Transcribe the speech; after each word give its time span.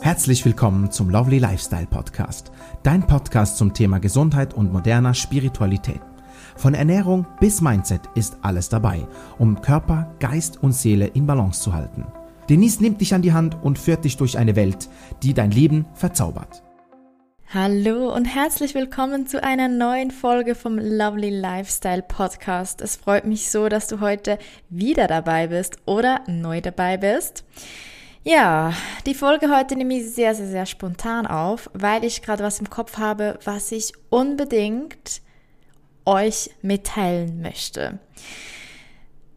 Herzlich 0.00 0.44
willkommen 0.44 0.90
zum 0.90 1.10
Lovely 1.10 1.38
Lifestyle 1.38 1.86
Podcast, 1.86 2.52
dein 2.82 3.06
Podcast 3.06 3.56
zum 3.56 3.72
Thema 3.72 3.98
Gesundheit 3.98 4.54
und 4.54 4.72
moderner 4.72 5.14
Spiritualität. 5.14 6.00
Von 6.56 6.74
Ernährung 6.74 7.26
bis 7.40 7.60
Mindset 7.60 8.02
ist 8.14 8.36
alles 8.42 8.68
dabei, 8.68 9.06
um 9.38 9.60
Körper, 9.60 10.14
Geist 10.20 10.62
und 10.62 10.72
Seele 10.72 11.06
in 11.06 11.26
Balance 11.26 11.62
zu 11.62 11.72
halten. 11.72 12.06
Denise 12.48 12.80
nimmt 12.80 13.00
dich 13.00 13.14
an 13.14 13.22
die 13.22 13.32
Hand 13.32 13.56
und 13.62 13.78
führt 13.78 14.04
dich 14.04 14.16
durch 14.16 14.38
eine 14.38 14.56
Welt, 14.56 14.88
die 15.22 15.34
dein 15.34 15.50
Leben 15.50 15.86
verzaubert. 15.94 16.62
Hallo 17.52 18.12
und 18.12 18.24
herzlich 18.24 18.74
willkommen 18.74 19.26
zu 19.28 19.42
einer 19.42 19.68
neuen 19.68 20.10
Folge 20.10 20.54
vom 20.54 20.76
Lovely 20.78 21.30
Lifestyle 21.30 22.02
Podcast. 22.02 22.80
Es 22.80 22.96
freut 22.96 23.26
mich 23.26 23.50
so, 23.50 23.68
dass 23.68 23.86
du 23.86 24.00
heute 24.00 24.38
wieder 24.70 25.06
dabei 25.06 25.46
bist 25.46 25.76
oder 25.86 26.22
neu 26.26 26.60
dabei 26.60 26.96
bist. 26.96 27.44
Ja, 28.26 28.72
die 29.04 29.12
Folge 29.12 29.54
heute 29.54 29.76
nehme 29.76 29.98
ich 29.98 30.14
sehr, 30.14 30.34
sehr, 30.34 30.46
sehr 30.46 30.64
spontan 30.64 31.26
auf, 31.26 31.68
weil 31.74 32.04
ich 32.04 32.22
gerade 32.22 32.42
was 32.42 32.58
im 32.58 32.70
Kopf 32.70 32.96
habe, 32.96 33.38
was 33.44 33.70
ich 33.70 33.92
unbedingt 34.08 35.20
euch 36.06 36.48
mitteilen 36.62 37.42
möchte. 37.42 37.98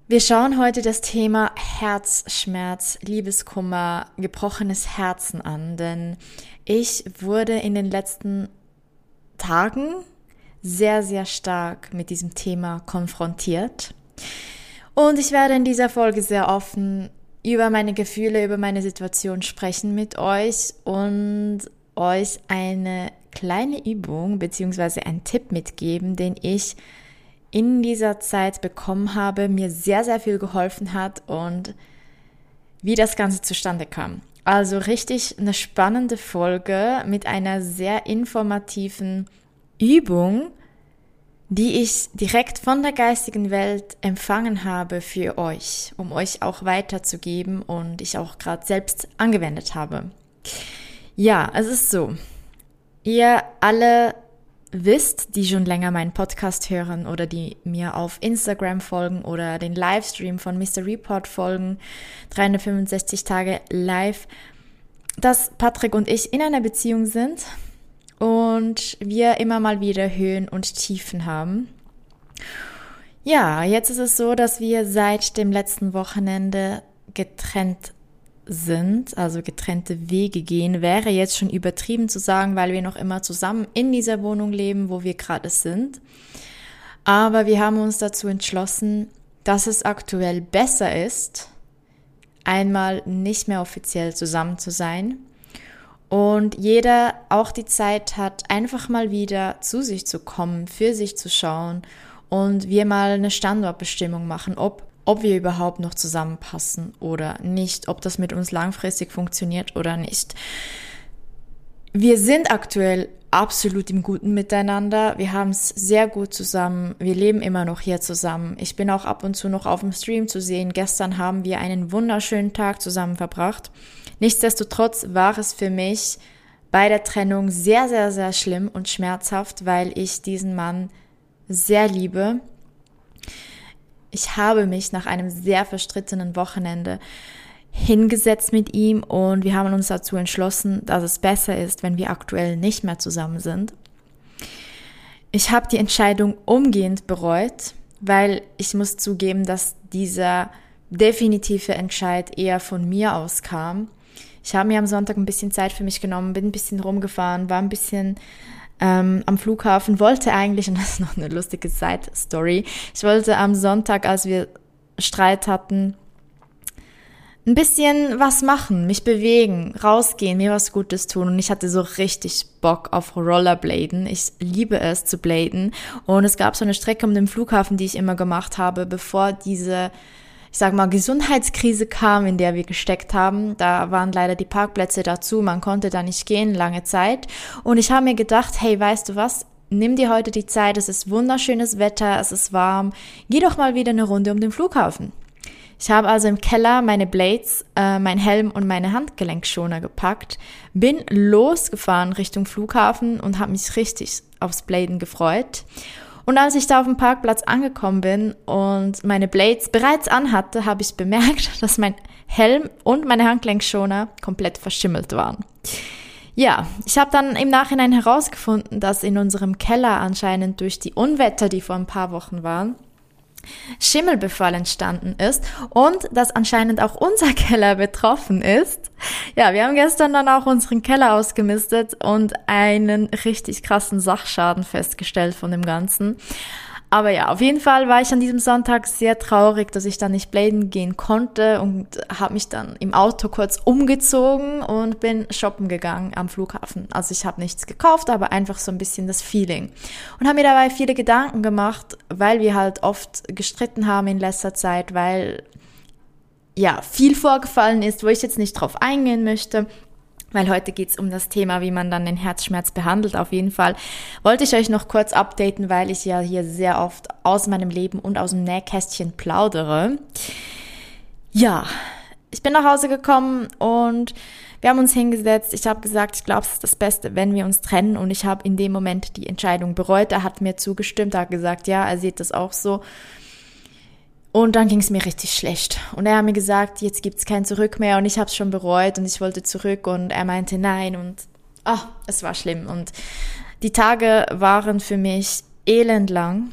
Wir 0.07 0.21
schauen 0.21 0.57
heute 0.57 0.81
das 0.81 1.01
Thema 1.01 1.51
Herzschmerz, 1.57 2.97
Liebeskummer, 3.01 4.05
gebrochenes 4.15 4.97
Herzen 4.97 5.41
an, 5.41 5.75
denn 5.75 6.15
ich 6.63 7.03
wurde 7.19 7.59
in 7.59 7.75
den 7.75 7.91
letzten 7.91 8.47
Tagen 9.37 9.95
sehr, 10.61 11.03
sehr 11.03 11.25
stark 11.25 11.93
mit 11.93 12.09
diesem 12.09 12.35
Thema 12.35 12.79
konfrontiert. 12.85 13.93
Und 14.93 15.19
ich 15.19 15.33
werde 15.33 15.55
in 15.55 15.65
dieser 15.65 15.89
Folge 15.89 16.21
sehr 16.21 16.47
offen 16.47 17.09
über 17.43 17.69
meine 17.69 17.93
Gefühle, 17.93 18.43
über 18.43 18.57
meine 18.57 18.81
Situation 18.81 19.41
sprechen 19.41 19.95
mit 19.95 20.17
euch 20.17 20.73
und 20.83 21.59
euch 21.95 22.39
eine 22.47 23.11
kleine 23.31 23.85
Übung 23.85 24.39
beziehungsweise 24.39 25.05
einen 25.05 25.23
Tipp 25.23 25.51
mitgeben, 25.51 26.15
den 26.15 26.35
ich 26.41 26.75
in 27.51 27.81
dieser 27.81 28.19
Zeit 28.19 28.61
bekommen 28.61 29.15
habe, 29.15 29.47
mir 29.47 29.69
sehr, 29.69 30.03
sehr 30.03 30.19
viel 30.19 30.37
geholfen 30.37 30.93
hat 30.93 31.23
und 31.27 31.73
wie 32.81 32.95
das 32.95 33.15
Ganze 33.15 33.41
zustande 33.41 33.85
kam. 33.85 34.21
Also 34.43 34.77
richtig 34.77 35.35
eine 35.39 35.53
spannende 35.53 36.17
Folge 36.17 37.03
mit 37.05 37.25
einer 37.25 37.61
sehr 37.61 38.05
informativen 38.05 39.27
Übung, 39.79 40.51
die 41.49 41.81
ich 41.81 42.09
direkt 42.13 42.59
von 42.59 42.83
der 42.83 42.91
geistigen 42.91 43.49
Welt 43.51 43.97
empfangen 44.01 44.63
habe 44.63 44.99
für 45.01 45.37
euch, 45.37 45.93
um 45.97 46.11
euch 46.11 46.41
auch 46.41 46.65
weiterzugeben 46.65 47.61
und 47.61 48.01
ich 48.01 48.17
auch 48.17 48.37
gerade 48.37 48.65
selbst 48.65 49.07
angewendet 49.17 49.73
habe. 49.73 50.11
Ja, 51.15 51.49
es 51.53 51.67
ist 51.67 51.89
so. 51.89 52.15
Ihr 53.03 53.43
alle 53.61 54.13
wisst, 54.71 55.35
die 55.35 55.45
schon 55.45 55.65
länger 55.65 55.91
meinen 55.91 56.11
Podcast 56.11 56.69
hören 56.69 57.07
oder 57.07 57.25
die 57.25 57.55
mir 57.63 57.95
auf 57.95 58.17
Instagram 58.19 58.81
folgen 58.81 59.21
oder 59.23 59.57
den 59.57 59.73
Livestream 59.73 60.39
von 60.39 60.57
Mr. 60.57 60.85
Report 60.85 61.27
folgen, 61.27 61.79
365 62.31 63.23
Tage 63.23 63.61
live, 63.69 64.27
dass 65.17 65.51
Patrick 65.57 65.95
und 65.95 66.09
ich 66.09 66.33
in 66.33 66.41
einer 66.41 66.59
Beziehung 66.59 67.05
sind 67.05 67.45
und 68.19 68.97
wir 68.99 69.39
immer 69.39 69.59
mal 69.59 69.79
wieder 69.79 70.09
Höhen 70.09 70.47
und 70.47 70.75
Tiefen 70.75 71.25
haben. 71.25 71.69
Ja, 73.23 73.63
jetzt 73.63 73.89
ist 73.89 73.99
es 73.99 74.17
so, 74.17 74.35
dass 74.35 74.59
wir 74.59 74.85
seit 74.85 75.37
dem 75.37 75.51
letzten 75.51 75.93
Wochenende 75.93 76.81
getrennt 77.13 77.93
sind, 78.45 79.17
also 79.17 79.41
getrennte 79.41 80.09
Wege 80.09 80.41
gehen, 80.41 80.81
wäre 80.81 81.09
jetzt 81.09 81.37
schon 81.37 81.49
übertrieben 81.49 82.07
zu 82.07 82.19
sagen, 82.19 82.55
weil 82.55 82.71
wir 82.71 82.81
noch 82.81 82.95
immer 82.95 83.21
zusammen 83.21 83.67
in 83.73 83.91
dieser 83.91 84.23
Wohnung 84.23 84.53
leben, 84.53 84.89
wo 84.89 85.03
wir 85.03 85.13
gerade 85.13 85.49
sind. 85.49 85.99
Aber 87.03 87.45
wir 87.45 87.59
haben 87.59 87.79
uns 87.79 87.97
dazu 87.97 88.27
entschlossen, 88.27 89.09
dass 89.43 89.67
es 89.67 89.83
aktuell 89.83 90.41
besser 90.41 91.05
ist, 91.05 91.49
einmal 92.45 93.01
nicht 93.05 93.49
mehr 93.49 93.61
offiziell 93.61 94.15
zusammen 94.15 94.57
zu 94.57 94.71
sein 94.71 95.17
und 96.09 96.57
jeder 96.57 97.15
auch 97.29 97.51
die 97.51 97.65
Zeit 97.65 98.17
hat, 98.17 98.49
einfach 98.49 98.89
mal 98.89 99.11
wieder 99.11 99.57
zu 99.61 99.81
sich 99.81 100.07
zu 100.07 100.19
kommen, 100.19 100.67
für 100.67 100.93
sich 100.93 101.17
zu 101.17 101.29
schauen 101.29 101.81
und 102.29 102.69
wir 102.69 102.85
mal 102.85 103.11
eine 103.11 103.31
Standortbestimmung 103.31 104.27
machen, 104.27 104.57
ob, 104.57 104.83
ob 105.05 105.21
wir 105.21 105.35
überhaupt 105.35 105.79
noch 105.79 105.93
zusammenpassen 105.93 106.93
oder 106.99 107.41
nicht, 107.41 107.87
ob 107.89 108.01
das 108.01 108.17
mit 108.17 108.33
uns 108.33 108.51
langfristig 108.51 109.11
funktioniert 109.11 109.75
oder 109.75 109.97
nicht. 109.97 110.35
Wir 111.93 112.17
sind 112.17 112.51
aktuell 112.51 113.09
absolut 113.31 113.89
im 113.89 114.03
Guten 114.03 114.33
miteinander. 114.33 115.17
Wir 115.17 115.33
haben 115.33 115.49
es 115.49 115.69
sehr 115.69 116.07
gut 116.07 116.33
zusammen. 116.33 116.95
Wir 116.99 117.15
leben 117.15 117.41
immer 117.41 117.65
noch 117.65 117.81
hier 117.81 118.01
zusammen. 118.01 118.55
Ich 118.59 118.75
bin 118.75 118.89
auch 118.89 119.05
ab 119.05 119.23
und 119.23 119.35
zu 119.35 119.49
noch 119.49 119.65
auf 119.65 119.81
dem 119.81 119.91
Stream 119.91 120.27
zu 120.27 120.41
sehen. 120.41 120.73
Gestern 120.73 121.17
haben 121.17 121.43
wir 121.43 121.59
einen 121.59 121.91
wunderschönen 121.91 122.53
Tag 122.53 122.81
zusammen 122.81 123.15
verbracht. 123.15 123.71
Nichtsdestotrotz 124.19 125.07
war 125.09 125.37
es 125.37 125.53
für 125.53 125.69
mich 125.69 126.17
bei 126.71 126.89
der 126.89 127.03
Trennung 127.03 127.49
sehr, 127.49 127.87
sehr, 127.87 128.11
sehr 128.11 128.33
schlimm 128.33 128.69
und 128.71 128.89
schmerzhaft, 128.89 129.65
weil 129.65 129.97
ich 129.97 130.21
diesen 130.21 130.55
Mann 130.55 130.89
sehr 131.47 131.87
liebe. 131.87 132.39
Ich 134.11 134.37
habe 134.37 134.65
mich 134.65 134.91
nach 134.91 135.05
einem 135.05 135.29
sehr 135.29 135.65
verstrittenen 135.65 136.35
Wochenende 136.35 136.99
hingesetzt 137.77 138.51
mit 138.51 138.73
ihm 138.73 139.03
und 139.03 139.43
wir 139.43 139.53
haben 139.53 139.73
uns 139.73 139.87
dazu 139.87 140.15
entschlossen, 140.17 140.81
dass 140.85 141.03
es 141.03 141.19
besser 141.19 141.57
ist, 141.57 141.83
wenn 141.83 141.97
wir 141.97 142.09
aktuell 142.09 142.57
nicht 142.57 142.83
mehr 142.83 142.97
zusammen 142.97 143.39
sind. 143.39 143.73
Ich 145.31 145.51
habe 145.51 145.67
die 145.67 145.77
Entscheidung 145.77 146.35
umgehend 146.45 147.05
bereut, 147.05 147.73
weil 148.01 148.41
ich 148.57 148.73
muss 148.73 148.97
zugeben, 148.97 149.45
dass 149.45 149.75
dieser 149.93 150.49
definitive 150.89 151.75
Entscheid 151.75 152.37
eher 152.37 152.59
von 152.59 152.87
mir 152.89 153.15
aus 153.15 153.43
kam. 153.43 153.89
Ich 154.43 154.55
habe 154.55 154.69
mir 154.69 154.79
am 154.79 154.87
Sonntag 154.87 155.17
ein 155.17 155.25
bisschen 155.25 155.51
Zeit 155.51 155.71
für 155.71 155.83
mich 155.83 156.01
genommen, 156.01 156.33
bin 156.33 156.47
ein 156.47 156.51
bisschen 156.51 156.79
rumgefahren, 156.79 157.49
war 157.49 157.59
ein 157.59 157.69
bisschen 157.69 158.15
ähm, 158.79 159.21
am 159.25 159.37
Flughafen, 159.37 159.99
wollte 159.99 160.33
eigentlich, 160.33 160.67
und 160.69 160.77
das 160.77 160.93
ist 160.93 160.99
noch 160.99 161.15
eine 161.15 161.27
lustige 161.27 161.69
Side-Story, 161.69 162.65
ich 162.95 163.03
wollte 163.03 163.37
am 163.37 163.53
Sonntag, 163.53 164.07
als 164.07 164.25
wir 164.25 164.47
Streit 164.97 165.47
hatten, 165.47 165.95
ein 167.47 167.55
bisschen 167.55 168.19
was 168.19 168.41
machen, 168.41 168.87
mich 168.87 169.05
bewegen, 169.05 169.73
rausgehen, 169.81 170.37
mir 170.37 170.51
was 170.51 170.73
Gutes 170.73 171.07
tun. 171.07 171.29
Und 171.29 171.39
ich 171.39 171.49
hatte 171.49 171.69
so 171.69 171.79
richtig 171.79 172.45
Bock 172.59 172.89
auf 172.91 173.15
Rollerbladen. 173.15 174.05
Ich 174.05 174.33
liebe 174.39 174.81
es 174.81 175.05
zu 175.05 175.17
bladen. 175.17 175.73
Und 176.05 176.25
es 176.25 176.35
gab 176.35 176.57
so 176.57 176.65
eine 176.65 176.73
Strecke 176.73 177.05
um 177.05 177.13
den 177.13 177.27
Flughafen, 177.27 177.77
die 177.77 177.85
ich 177.85 177.95
immer 177.95 178.15
gemacht 178.15 178.57
habe, 178.57 178.85
bevor 178.85 179.31
diese 179.31 179.91
ich 180.51 180.59
sag 180.59 180.73
mal, 180.73 180.87
Gesundheitskrise 180.87 181.85
kam, 181.85 182.25
in 182.25 182.37
der 182.37 182.55
wir 182.55 182.63
gesteckt 182.63 183.13
haben. 183.13 183.55
Da 183.57 183.91
waren 183.91 184.11
leider 184.11 184.35
die 184.35 184.45
Parkplätze 184.45 185.03
dazu, 185.03 185.41
man 185.41 185.61
konnte 185.61 185.89
da 185.89 186.01
nicht 186.03 186.25
gehen, 186.25 186.55
lange 186.55 186.83
Zeit. 186.83 187.27
Und 187.63 187.77
ich 187.77 187.91
habe 187.91 188.05
mir 188.05 188.15
gedacht, 188.15 188.59
hey, 188.59 188.79
weißt 188.79 189.09
du 189.09 189.15
was? 189.15 189.45
Nimm 189.69 189.97
dir 189.97 190.09
heute 190.09 190.31
die 190.31 190.45
Zeit, 190.45 190.77
es 190.77 190.89
ist 190.89 191.09
wunderschönes 191.09 191.77
Wetter, 191.77 192.19
es 192.19 192.31
ist 192.31 192.53
warm. 192.53 192.91
Geh 193.29 193.39
doch 193.39 193.57
mal 193.57 193.75
wieder 193.75 193.91
eine 193.91 194.03
Runde 194.03 194.31
um 194.31 194.39
den 194.39 194.51
Flughafen. 194.51 195.11
Ich 195.79 195.91
habe 195.91 196.07
also 196.07 196.27
im 196.27 196.41
Keller 196.41 196.81
meine 196.81 197.05
Blades, 197.05 197.65
äh, 197.75 197.99
mein 197.99 198.17
Helm 198.17 198.51
und 198.51 198.67
meine 198.67 198.93
Handgelenkschoner 198.93 199.79
gepackt, 199.79 200.39
bin 200.73 201.03
losgefahren 201.09 202.13
Richtung 202.13 202.45
Flughafen 202.45 203.19
und 203.19 203.37
habe 203.39 203.51
mich 203.51 203.75
richtig 203.75 204.23
aufs 204.39 204.63
Bladen 204.63 204.97
gefreut. 204.97 205.65
Und 206.25 206.37
als 206.37 206.55
ich 206.55 206.67
da 206.67 206.81
auf 206.81 206.85
dem 206.85 206.97
Parkplatz 206.97 207.43
angekommen 207.43 208.01
bin 208.01 208.35
und 208.45 209.03
meine 209.05 209.27
Blades 209.27 209.69
bereits 209.69 210.07
anhatte, 210.07 210.65
habe 210.65 210.81
ich 210.81 210.95
bemerkt, 210.95 211.51
dass 211.61 211.77
mein 211.77 211.95
Helm 212.25 212.69
und 212.83 213.05
meine 213.05 213.23
Handgelenkschoner 213.29 214.09
komplett 214.21 214.57
verschimmelt 214.57 215.13
waren. 215.13 215.37
Ja, 216.35 216.67
ich 216.85 216.97
habe 216.97 217.09
dann 217.11 217.35
im 217.35 217.49
Nachhinein 217.49 217.91
herausgefunden, 217.93 218.79
dass 218.79 219.03
in 219.03 219.17
unserem 219.17 219.57
Keller 219.57 220.01
anscheinend 220.01 220.59
durch 220.59 220.79
die 220.79 220.93
Unwetter, 220.93 221.49
die 221.49 221.61
vor 221.61 221.75
ein 221.75 221.87
paar 221.87 222.11
Wochen 222.11 222.43
waren, 222.43 222.75
Schimmelbefall 223.79 224.53
entstanden 224.53 225.15
ist 225.19 225.43
und 225.69 226.07
dass 226.11 226.35
anscheinend 226.35 226.81
auch 226.81 226.95
unser 226.95 227.33
Keller 227.33 227.75
betroffen 227.75 228.41
ist. 228.41 228.91
Ja, 229.35 229.53
wir 229.53 229.63
haben 229.63 229.75
gestern 229.75 230.13
dann 230.13 230.27
auch 230.27 230.45
unseren 230.45 230.81
Keller 230.81 231.13
ausgemistet 231.13 232.03
und 232.03 232.33
einen 232.47 233.07
richtig 233.25 233.63
krassen 233.63 233.99
Sachschaden 233.99 234.63
festgestellt 234.63 235.35
von 235.35 235.51
dem 235.51 235.63
Ganzen. 235.63 236.17
Aber 236.89 237.09
ja, 237.09 237.27
auf 237.27 237.41
jeden 237.41 237.59
Fall 237.59 237.89
war 237.89 238.01
ich 238.01 238.13
an 238.13 238.21
diesem 238.21 238.39
Sonntag 238.39 238.87
sehr 238.87 239.19
traurig, 239.19 239.71
dass 239.71 239.83
ich 239.83 239.97
dann 239.97 240.13
nicht 240.13 240.31
bladen 240.31 240.69
gehen 240.69 240.95
konnte 240.95 241.59
und 241.61 241.87
habe 242.17 242.33
mich 242.33 242.47
dann 242.47 242.77
im 242.79 242.93
Auto 242.93 243.27
kurz 243.27 243.59
umgezogen 243.65 244.61
und 244.61 245.01
bin 245.01 245.27
shoppen 245.29 245.67
gegangen 245.67 246.13
am 246.15 246.29
Flughafen. 246.29 246.87
Also 246.93 247.11
ich 247.11 247.25
habe 247.25 247.41
nichts 247.41 247.65
gekauft, 247.65 248.09
aber 248.09 248.31
einfach 248.31 248.57
so 248.57 248.71
ein 248.71 248.77
bisschen 248.77 249.05
das 249.05 249.21
Feeling. 249.21 249.69
Und 250.19 250.27
habe 250.27 250.37
mir 250.37 250.43
dabei 250.43 250.69
viele 250.69 250.93
Gedanken 250.93 251.43
gemacht, 251.43 251.97
weil 252.07 252.39
wir 252.39 252.55
halt 252.55 252.83
oft 252.83 253.35
gestritten 253.35 253.85
haben 253.85 254.07
in 254.07 254.19
letzter 254.19 254.53
Zeit, 254.53 254.93
weil 254.93 255.43
ja 256.57 256.81
viel 256.81 257.15
vorgefallen 257.15 257.83
ist, 257.83 258.03
wo 258.03 258.07
ich 258.07 258.21
jetzt 258.21 258.37
nicht 258.37 258.53
drauf 258.53 258.81
eingehen 258.81 259.25
möchte. 259.25 259.67
Weil 260.31 260.49
heute 260.49 260.71
geht's 260.71 260.97
um 260.97 261.09
das 261.09 261.29
Thema, 261.29 261.61
wie 261.61 261.71
man 261.71 261.89
dann 261.89 262.05
den 262.05 262.17
Herzschmerz 262.17 262.71
behandelt. 262.71 263.15
Auf 263.15 263.31
jeden 263.31 263.51
Fall 263.51 263.75
wollte 264.23 264.43
ich 264.43 264.55
euch 264.55 264.69
noch 264.69 264.87
kurz 264.87 265.13
updaten, 265.13 265.69
weil 265.69 265.89
ich 265.89 266.05
ja 266.05 266.19
hier 266.19 266.43
sehr 266.43 266.81
oft 266.81 267.07
aus 267.23 267.47
meinem 267.47 267.69
Leben 267.69 267.99
und 267.99 268.17
aus 268.17 268.31
dem 268.31 268.43
Nähkästchen 268.43 269.13
plaudere. 269.13 269.97
Ja, 271.31 271.65
ich 272.31 272.43
bin 272.43 272.53
nach 272.53 272.65
Hause 272.65 272.89
gekommen 272.89 273.47
und 273.57 274.13
wir 274.59 274.71
haben 274.71 274.79
uns 274.79 274.93
hingesetzt. 274.93 275.53
Ich 275.53 275.67
habe 275.67 275.81
gesagt, 275.81 276.15
ich 276.15 276.23
glaube, 276.23 276.41
es 276.41 276.53
ist 276.53 276.63
das 276.63 276.75
Beste, 276.75 277.15
wenn 277.15 277.33
wir 277.33 277.45
uns 277.45 277.61
trennen. 277.61 277.95
Und 277.95 278.09
ich 278.09 278.25
habe 278.25 278.43
in 278.43 278.57
dem 278.57 278.71
Moment 278.71 279.15
die 279.15 279.27
Entscheidung 279.27 279.75
bereut. 279.75 280.11
Er 280.11 280.23
hat 280.23 280.41
mir 280.41 280.57
zugestimmt, 280.57 281.13
er 281.13 281.21
hat 281.21 281.31
gesagt, 281.31 281.67
ja, 281.67 281.87
er 281.87 281.97
sieht 281.97 282.19
das 282.19 282.31
auch 282.31 282.53
so. 282.53 282.81
Und 284.37 284.55
dann 284.55 284.67
ging 284.67 284.81
es 284.81 284.91
mir 284.91 285.03
richtig 285.03 285.33
schlecht. 285.33 285.79
Und 285.95 286.05
er 286.05 286.17
hat 286.17 286.23
mir 286.23 286.31
gesagt, 286.31 286.83
jetzt 286.83 287.01
gibt 287.01 287.17
es 287.17 287.25
kein 287.25 287.43
Zurück 287.43 287.79
mehr. 287.79 287.97
Und 287.97 288.05
ich 288.05 288.19
habe 288.19 288.27
es 288.27 288.35
schon 288.35 288.51
bereut 288.51 288.99
und 288.99 289.05
ich 289.07 289.19
wollte 289.19 289.41
zurück. 289.41 289.87
Und 289.87 290.11
er 290.11 290.25
meinte 290.25 290.59
nein. 290.59 290.95
Und 290.95 291.23
ah, 291.63 291.89
es 292.05 292.21
war 292.21 292.35
schlimm. 292.35 292.67
Und 292.67 292.91
die 293.63 293.71
Tage 293.71 294.27
waren 294.31 294.79
für 294.79 294.97
mich 294.97 295.39
elendlang. 295.65 296.51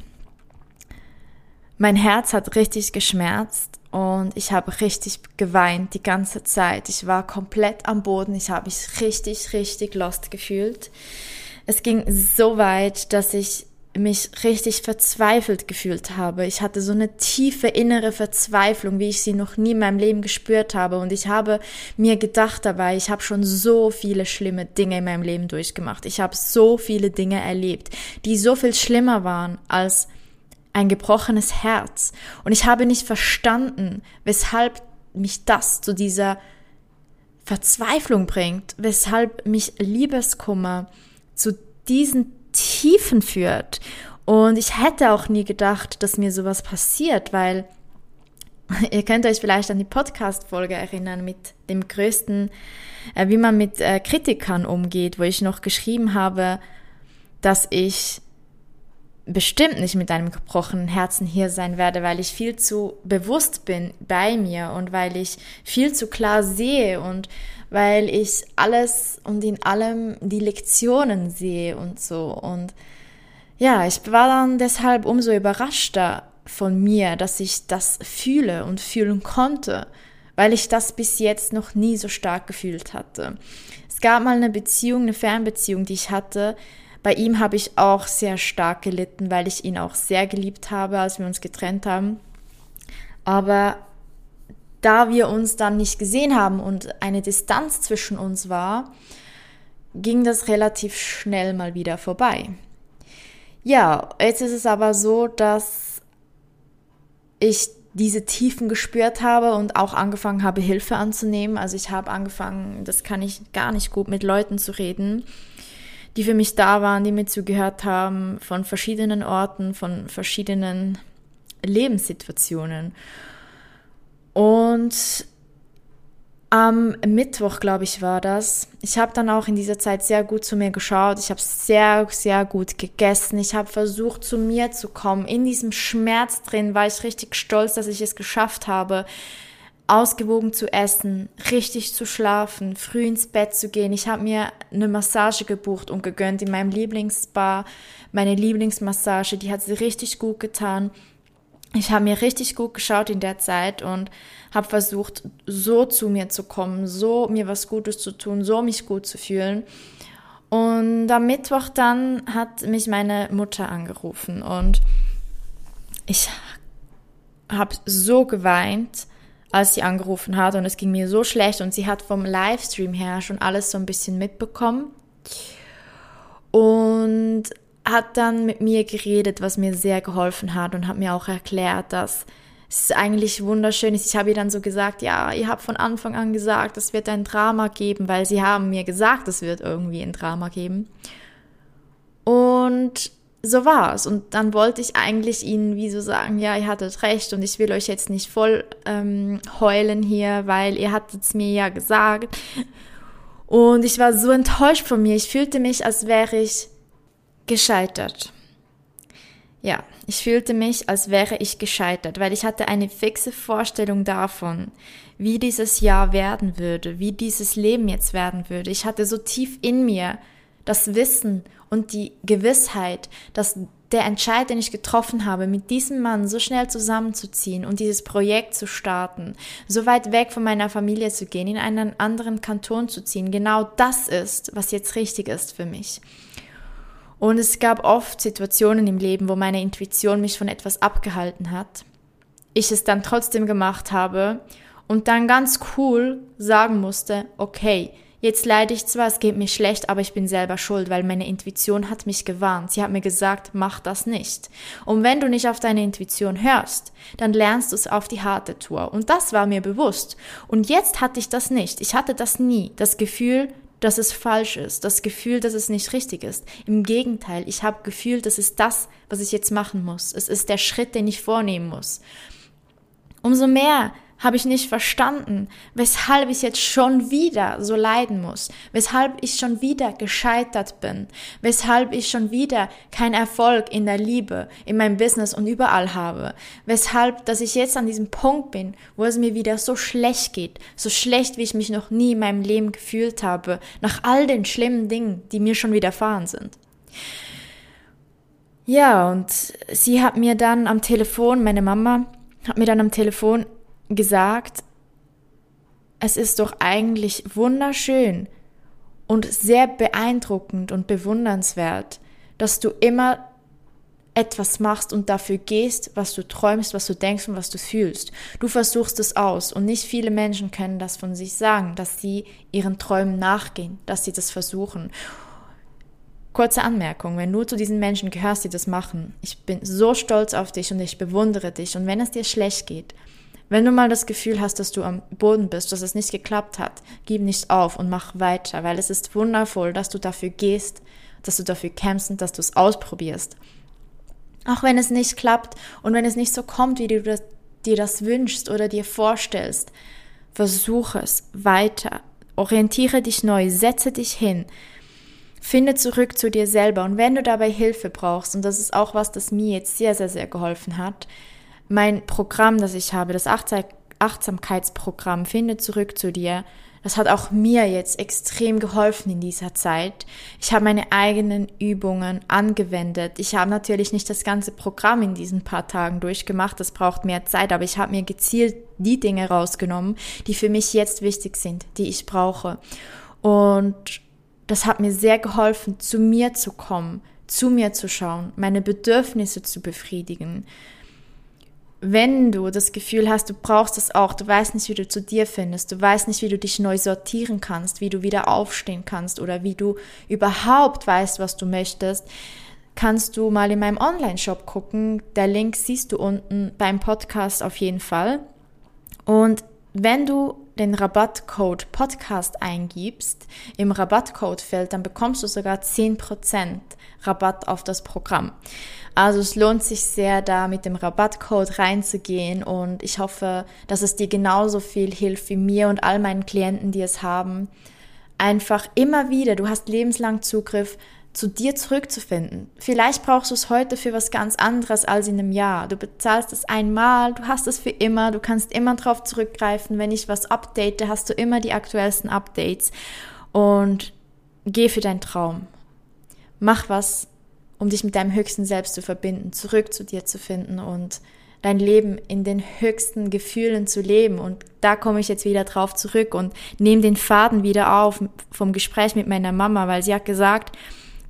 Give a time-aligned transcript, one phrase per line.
[1.77, 6.89] Mein Herz hat richtig geschmerzt und ich habe richtig geweint die ganze Zeit.
[6.89, 8.35] Ich war komplett am Boden.
[8.35, 10.91] Ich habe mich richtig, richtig lost gefühlt.
[11.67, 13.67] Es ging so weit, dass ich
[13.97, 16.47] mich richtig verzweifelt gefühlt habe.
[16.47, 20.21] Ich hatte so eine tiefe innere Verzweiflung, wie ich sie noch nie in meinem Leben
[20.21, 20.99] gespürt habe.
[20.99, 21.61] Und ich habe
[21.97, 26.07] mir gedacht dabei, ich habe schon so viele schlimme Dinge in meinem Leben durchgemacht.
[26.07, 27.91] Ich habe so viele Dinge erlebt,
[28.25, 30.09] die so viel schlimmer waren als
[30.73, 32.13] ein gebrochenes Herz.
[32.43, 34.83] Und ich habe nicht verstanden, weshalb
[35.13, 36.39] mich das zu dieser
[37.45, 40.91] Verzweiflung bringt, weshalb mich Liebeskummer
[41.35, 41.57] zu
[41.87, 43.81] diesen Tiefen führt.
[44.25, 47.67] Und ich hätte auch nie gedacht, dass mir sowas passiert, weil
[48.91, 52.51] ihr könnt euch vielleicht an die Podcast-Folge erinnern mit dem größten,
[53.15, 56.59] äh, wie man mit äh, Kritikern umgeht, wo ich noch geschrieben habe,
[57.43, 58.23] dass ich
[59.27, 63.95] bestimmt nicht mit einem gebrochenen Herzen hier sein werde, weil ich viel zu bewusst bin
[64.01, 67.29] bei mir und weil ich viel zu klar sehe und
[67.75, 72.27] weil ich alles und in allem die Lektionen sehe und so.
[72.31, 72.73] Und
[73.59, 79.25] ja, ich war dann deshalb umso überraschter von mir, dass ich das fühle und fühlen
[79.25, 79.89] konnte,
[80.37, 83.39] weil ich das bis jetzt noch nie so stark gefühlt hatte.
[83.89, 86.57] Es gab mal eine Beziehung, eine Fernbeziehung, die ich hatte,
[87.03, 91.01] bei ihm habe ich auch sehr stark gelitten, weil ich ihn auch sehr geliebt habe,
[91.01, 92.21] als wir uns getrennt haben.
[93.25, 93.79] Aber
[94.85, 98.93] da wir uns dann nicht gesehen haben und eine Distanz zwischen uns war,
[99.95, 102.51] ging das relativ schnell mal wieder vorbei.
[103.63, 106.03] Ja, jetzt ist es aber so, dass
[107.39, 111.57] ich diese Tiefen gespürt habe und auch angefangen habe, Hilfe anzunehmen.
[111.57, 115.25] Also ich habe angefangen, das kann ich gar nicht gut mit Leuten zu reden
[116.17, 120.99] die für mich da waren, die mir zugehört haben, von verschiedenen Orten, von verschiedenen
[121.65, 122.95] Lebenssituationen.
[124.35, 125.27] Und
[126.51, 128.69] am Mittwoch, glaube ich, war das.
[128.81, 131.19] Ich habe dann auch in dieser Zeit sehr gut zu mir geschaut.
[131.19, 133.39] Ich habe sehr, sehr gut gegessen.
[133.39, 135.27] Ich habe versucht, zu mir zu kommen.
[135.27, 139.05] In diesem Schmerz drin war ich richtig stolz, dass ich es geschafft habe,
[139.89, 143.93] ausgewogen zu essen, richtig zu schlafen, früh ins Bett zu gehen.
[143.93, 147.65] Ich habe mir eine Massage gebucht und gegönnt in meinem Lieblingsspa,
[148.13, 150.91] meine Lieblingsmassage, die hat sie richtig gut getan.
[151.75, 154.11] Ich habe mir richtig gut geschaut in der Zeit und
[154.55, 158.87] habe versucht, so zu mir zu kommen, so mir was Gutes zu tun, so mich
[158.87, 159.65] gut zu fühlen.
[160.51, 164.81] Und am Mittwoch dann hat mich meine Mutter angerufen und
[166.07, 166.29] ich
[167.51, 169.07] habe so geweint
[169.55, 172.93] als sie angerufen hat und es ging mir so schlecht und sie hat vom Livestream
[172.93, 174.87] her schon alles so ein bisschen mitbekommen
[176.51, 177.45] und
[177.85, 181.93] hat dann mit mir geredet, was mir sehr geholfen hat und hat mir auch erklärt,
[181.93, 182.25] dass
[182.69, 184.07] es eigentlich wunderschön ist.
[184.07, 187.09] Ich habe ihr dann so gesagt, ja, ihr habt von Anfang an gesagt, es wird
[187.09, 190.89] ein Drama geben, weil sie haben mir gesagt, es wird irgendwie ein Drama geben.
[192.25, 193.13] Und
[193.43, 194.07] so war's.
[194.07, 197.59] Und dann wollte ich eigentlich ihnen wie so sagen, ja, ihr hattet recht und ich
[197.59, 202.35] will euch jetzt nicht voll ähm, heulen hier, weil ihr hattet es mir ja gesagt.
[203.47, 205.15] Und ich war so enttäuscht von mir.
[205.15, 206.69] Ich fühlte mich, als wäre ich
[207.47, 208.33] gescheitert.
[209.63, 214.71] Ja, ich fühlte mich, als wäre ich gescheitert, weil ich hatte eine fixe Vorstellung davon,
[215.17, 218.71] wie dieses Jahr werden würde, wie dieses Leben jetzt werden würde.
[218.71, 220.19] Ich hatte so tief in mir
[220.67, 223.59] das Wissen und die Gewissheit, dass
[223.93, 228.55] der Entscheid, den ich getroffen habe, mit diesem Mann so schnell zusammenzuziehen und dieses Projekt
[228.55, 229.35] zu starten,
[229.69, 233.65] so weit weg von meiner Familie zu gehen, in einen anderen Kanton zu ziehen, genau
[233.77, 236.01] das ist, was jetzt richtig ist für mich.
[237.25, 241.87] Und es gab oft Situationen im Leben, wo meine Intuition mich von etwas abgehalten hat,
[242.53, 244.41] ich es dann trotzdem gemacht habe
[244.89, 249.91] und dann ganz cool sagen musste, okay, Jetzt leide ich zwar, es geht mir schlecht,
[249.91, 252.73] aber ich bin selber schuld, weil meine Intuition hat mich gewarnt.
[252.73, 254.49] Sie hat mir gesagt, mach das nicht.
[254.87, 258.59] Und wenn du nicht auf deine Intuition hörst, dann lernst du es auf die harte
[258.59, 258.95] Tour.
[258.95, 260.17] Und das war mir bewusst.
[260.49, 261.83] Und jetzt hatte ich das nicht.
[261.83, 262.73] Ich hatte das nie.
[262.77, 263.49] Das Gefühl,
[263.85, 266.47] dass es falsch ist, das Gefühl, dass es nicht richtig ist.
[266.65, 270.15] Im Gegenteil, ich habe Gefühl, das ist das, was ich jetzt machen muss.
[270.15, 272.01] Es ist der Schritt, den ich vornehmen muss.
[273.21, 273.93] Umso mehr
[274.25, 279.61] habe ich nicht verstanden, weshalb ich jetzt schon wieder so leiden muss, weshalb ich schon
[279.61, 281.07] wieder gescheitert bin,
[281.43, 286.35] weshalb ich schon wieder keinen Erfolg in der Liebe, in meinem Business und überall habe,
[286.65, 290.59] weshalb, dass ich jetzt an diesem Punkt bin, wo es mir wieder so schlecht geht,
[290.75, 294.45] so schlecht, wie ich mich noch nie in meinem Leben gefühlt habe, nach all den
[294.47, 296.59] schlimmen Dingen, die mir schon widerfahren sind.
[298.67, 302.07] Ja, und sie hat mir dann am Telefon, meine Mama,
[302.49, 303.45] hat mir dann am Telefon
[303.95, 304.63] gesagt,
[306.01, 308.29] es ist doch eigentlich wunderschön
[309.07, 312.01] und sehr beeindruckend und bewundernswert,
[312.39, 313.29] dass du immer
[314.15, 318.13] etwas machst und dafür gehst, was du träumst, was du denkst und was du fühlst.
[318.39, 322.25] Du versuchst es aus und nicht viele Menschen können das von sich sagen, dass sie
[322.53, 324.93] ihren Träumen nachgehen, dass sie das versuchen.
[326.33, 330.35] Kurze Anmerkung, wenn du zu diesen Menschen gehörst, die das machen, ich bin so stolz
[330.35, 332.95] auf dich und ich bewundere dich und wenn es dir schlecht geht,
[333.55, 336.59] wenn du mal das Gefühl hast, dass du am Boden bist, dass es nicht geklappt
[336.59, 340.83] hat, gib nicht auf und mach weiter, weil es ist wundervoll, dass du dafür gehst,
[341.23, 343.37] dass du dafür kämpfst und dass du es ausprobierst.
[344.45, 347.23] Auch wenn es nicht klappt und wenn es nicht so kommt, wie du das,
[347.65, 349.71] dir das wünschst oder dir vorstellst,
[350.33, 352.01] versuche es weiter.
[352.35, 354.47] Orientiere dich neu, setze dich hin,
[355.41, 358.95] finde zurück zu dir selber und wenn du dabei Hilfe brauchst, und das ist auch
[358.95, 361.07] was, das mir jetzt sehr, sehr, sehr geholfen hat,
[361.69, 363.27] mein Programm, das ich habe, das
[363.99, 366.45] Achtsamkeitsprogramm, finde zurück zu dir.
[366.83, 370.05] Das hat auch mir jetzt extrem geholfen in dieser Zeit.
[370.39, 373.13] Ich habe meine eigenen Übungen angewendet.
[373.17, 376.61] Ich habe natürlich nicht das ganze Programm in diesen paar Tagen durchgemacht.
[376.61, 380.75] Das braucht mehr Zeit, aber ich habe mir gezielt die Dinge rausgenommen, die für mich
[380.75, 382.59] jetzt wichtig sind, die ich brauche.
[383.23, 384.03] Und
[384.47, 389.41] das hat mir sehr geholfen, zu mir zu kommen, zu mir zu schauen, meine Bedürfnisse
[389.41, 390.45] zu befriedigen,
[391.93, 395.01] wenn du das Gefühl hast, du brauchst es auch, du weißt nicht, wie du zu
[395.01, 398.85] dir findest, du weißt nicht, wie du dich neu sortieren kannst, wie du wieder aufstehen
[398.85, 399.77] kannst oder wie du
[400.09, 402.07] überhaupt weißt, was du möchtest,
[402.75, 405.03] kannst du mal in meinem Online-Shop gucken.
[405.15, 408.21] Der Link siehst du unten beim Podcast auf jeden Fall.
[409.05, 416.61] Und wenn du den Rabattcode Podcast eingibst im Rabattcodefeld, dann bekommst du sogar 10%
[417.03, 418.33] Rabatt auf das Programm.
[418.95, 423.97] Also es lohnt sich sehr, da mit dem Rabattcode reinzugehen und ich hoffe, dass es
[423.97, 427.49] dir genauso viel hilft wie mir und all meinen Klienten, die es haben.
[428.17, 430.79] Einfach immer wieder, du hast lebenslang Zugriff
[431.15, 432.51] zu dir zurückzufinden.
[432.59, 435.69] Vielleicht brauchst du es heute für was ganz anderes als in einem Jahr.
[435.69, 439.79] Du bezahlst es einmal, du hast es für immer, du kannst immer darauf zurückgreifen.
[439.79, 442.73] Wenn ich was update, hast du immer die aktuellsten Updates.
[443.31, 443.93] Und
[444.45, 445.47] geh für deinen Traum.
[446.41, 447.07] Mach was,
[447.59, 451.01] um dich mit deinem höchsten Selbst zu verbinden, zurück zu dir zu finden und
[451.43, 454.19] dein Leben in den höchsten Gefühlen zu leben.
[454.19, 458.03] Und da komme ich jetzt wieder drauf zurück und nehme den Faden wieder auf
[458.33, 460.57] vom Gespräch mit meiner Mama, weil sie hat gesagt,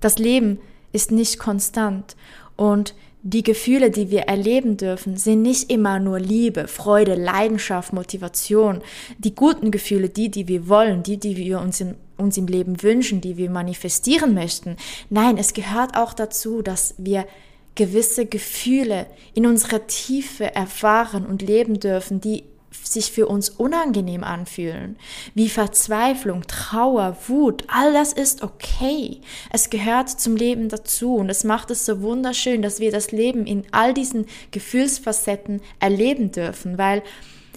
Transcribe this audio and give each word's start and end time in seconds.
das 0.05 0.19
Leben 0.19 0.59
ist 0.93 1.11
nicht 1.11 1.39
konstant 1.39 2.17
und 2.57 2.95
die 3.27 3.43
Gefühle, 3.43 3.91
die 3.91 4.11
wir 4.11 4.25
erleben 4.25 4.77
dürfen, 4.77 5.17
sind 5.17 5.41
nicht 5.41 5.71
immer 5.71 5.99
nur 5.99 6.21
Liebe, 6.21 6.69
Freude, 6.69 7.15
Leidenschaft, 7.15 7.95
Motivation. 7.95 8.83
Die 9.17 9.35
guten 9.35 9.71
Gefühle, 9.71 10.11
die, 10.11 10.31
die 10.31 10.47
wir 10.47 10.69
wollen, 10.69 11.03
die, 11.03 11.17
die 11.17 11.39
wir 11.39 11.59
uns, 11.59 11.81
in, 11.81 11.95
uns 12.19 12.37
im 12.37 12.47
Leben 12.47 12.83
wünschen, 12.83 13.23
die 13.23 13.39
wir 13.39 13.49
manifestieren 13.49 14.35
möchten. 14.35 14.77
Nein, 15.09 15.39
es 15.39 15.55
gehört 15.55 15.97
auch 15.97 16.13
dazu, 16.13 16.61
dass 16.61 16.95
wir 16.99 17.27
gewisse 17.75 18.27
Gefühle 18.27 19.07
in 19.33 19.47
unserer 19.47 19.87
Tiefe 19.87 20.55
erfahren 20.55 21.25
und 21.25 21.41
leben 21.41 21.81
dürfen, 21.81 22.21
die 22.21 22.45
sich 22.83 23.13
für 23.13 23.27
uns 23.27 23.51
unangenehm 23.51 24.25
anfühlen, 24.25 24.97
wie 25.35 25.49
Verzweiflung, 25.49 26.47
Trauer, 26.47 27.17
Wut, 27.29 27.65
all 27.69 27.93
das 27.93 28.13
ist 28.13 28.43
okay. 28.43 29.21
Es 29.51 29.71
gehört 29.71 30.09
zum 30.09 30.37
Leben 30.37 30.69
dazu 30.69 31.17
und 31.17 31.31
es 31.31 31.45
macht 31.45 31.71
es 31.71 31.87
so 31.87 32.03
wunderschön, 32.03 32.63
dass 32.63 32.81
wir 32.81 32.91
das 32.91 33.13
Leben 33.13 33.47
in 33.47 33.65
all 33.71 33.95
diesen 33.95 34.27
Gefühlsfacetten 34.51 35.61
erleben 35.81 36.33
dürfen, 36.33 36.79
weil 36.79 37.03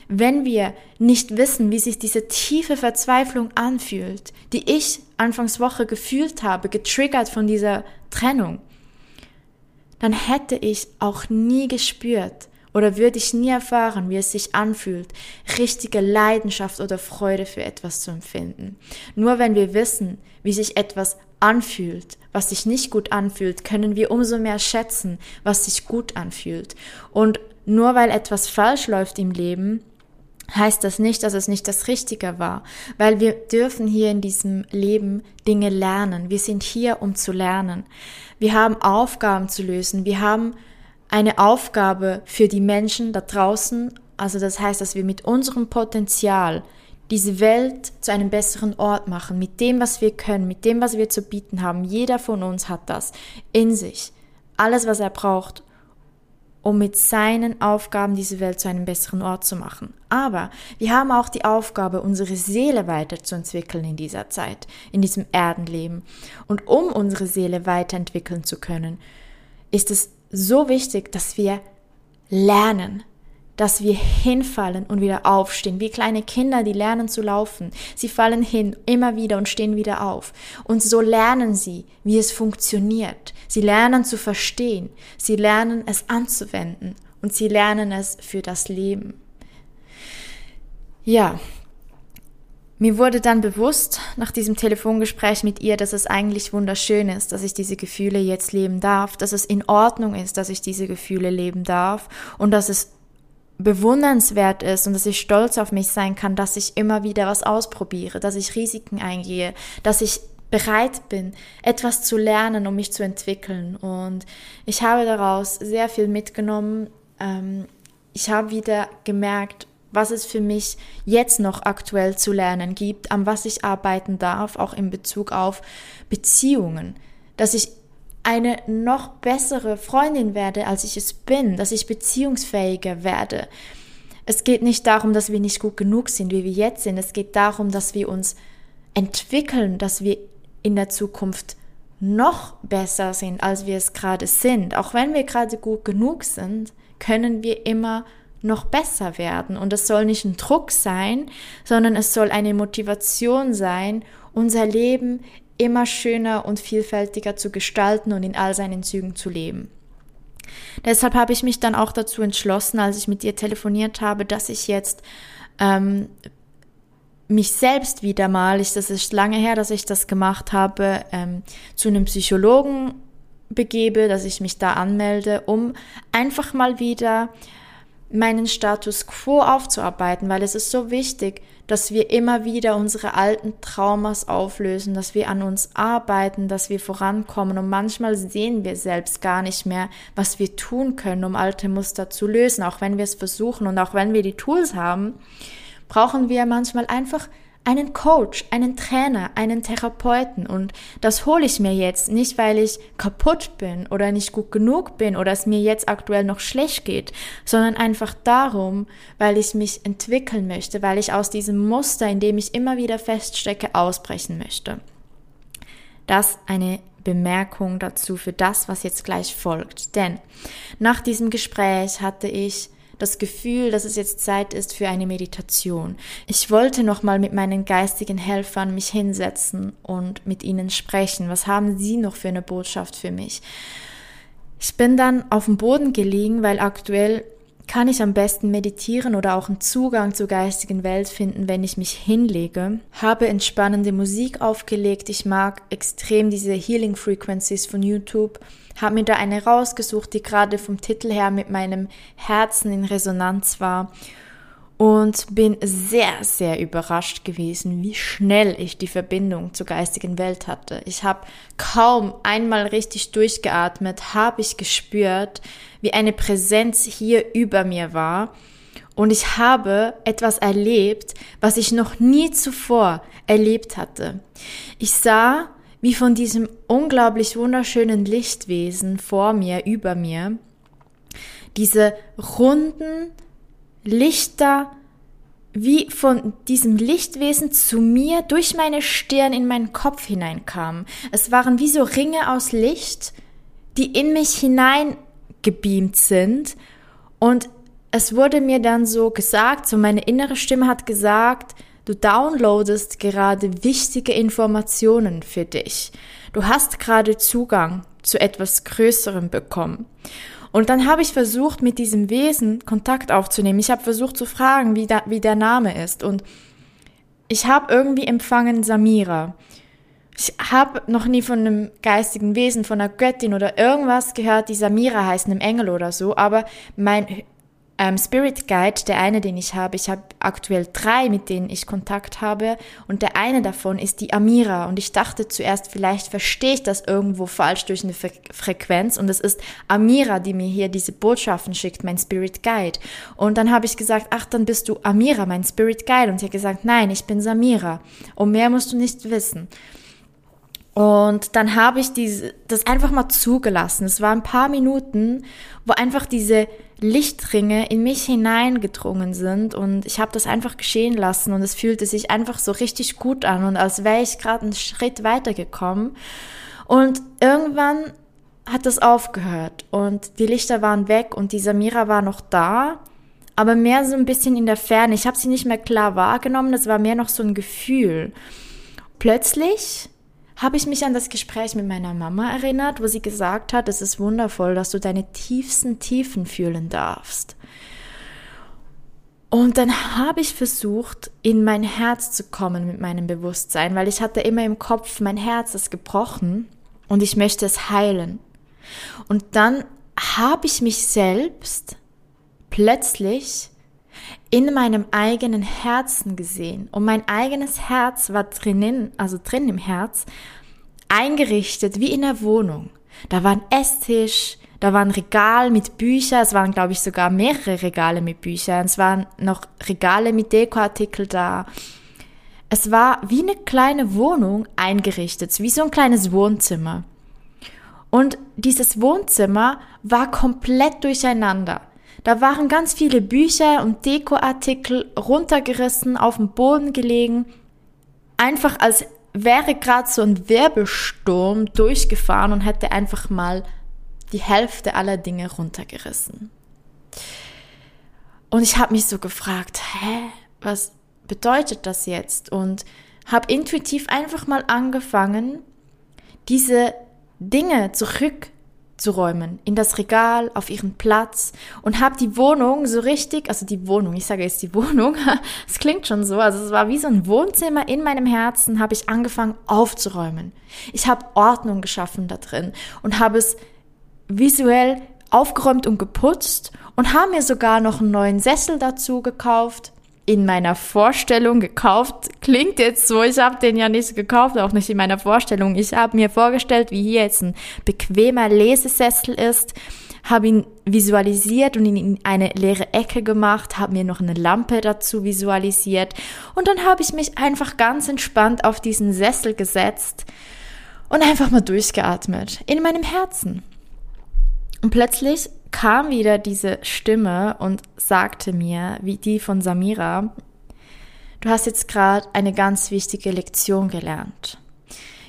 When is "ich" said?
4.72-5.02, 10.56-10.88, 13.18-13.34, 97.44-97.54, 100.50-100.62, 105.08-105.20, 106.58-106.78, 108.36-108.56, 110.02-110.20, 114.66-114.82, 118.14-118.30, 123.46-123.64, 127.54-127.70, 130.84-130.98, 131.72-131.88, 161.34-161.44, 162.98-163.08, 164.50-164.68, 168.62-168.74, 169.72-169.86, 174.26-174.42, 201.46-201.60, 202.60-202.80, 209.38-209.54, 210.98-211.12, 212.38-212.54, 222.30-222.70, 226.28-226.52, 234.60-234.76, 237.90-238.02, 241.64-241.78, 245.10-245.26, 258.60-258.78, 260.86-261.04, 264.42-264.56, 269.12-269.38, 271.58-271.72, 274.80-274.92, 311.02-311.14, 313.60-313.72, 317.30-317.46, 320.18-320.34, 329.38-329.54, 329.76-329.90, 331.50-331.68, 334.80-334.92, 336.56-336.64, 343.66-343.78, 346.90-347.06, 351.80-351.94, 359.86-360.00, 364.02-364.20, 374.94-375.08, 380.56-380.68, 390.22-390.34, 393.88-394.00, 397.04-397.18, 400.46-400.62, 416.74-416.80, 448.42-448.58, 463.96-464.06, 468.74-468.88, 470.74-470.88, 483.04-483.20, 485.56-485.74, 496.82-496.94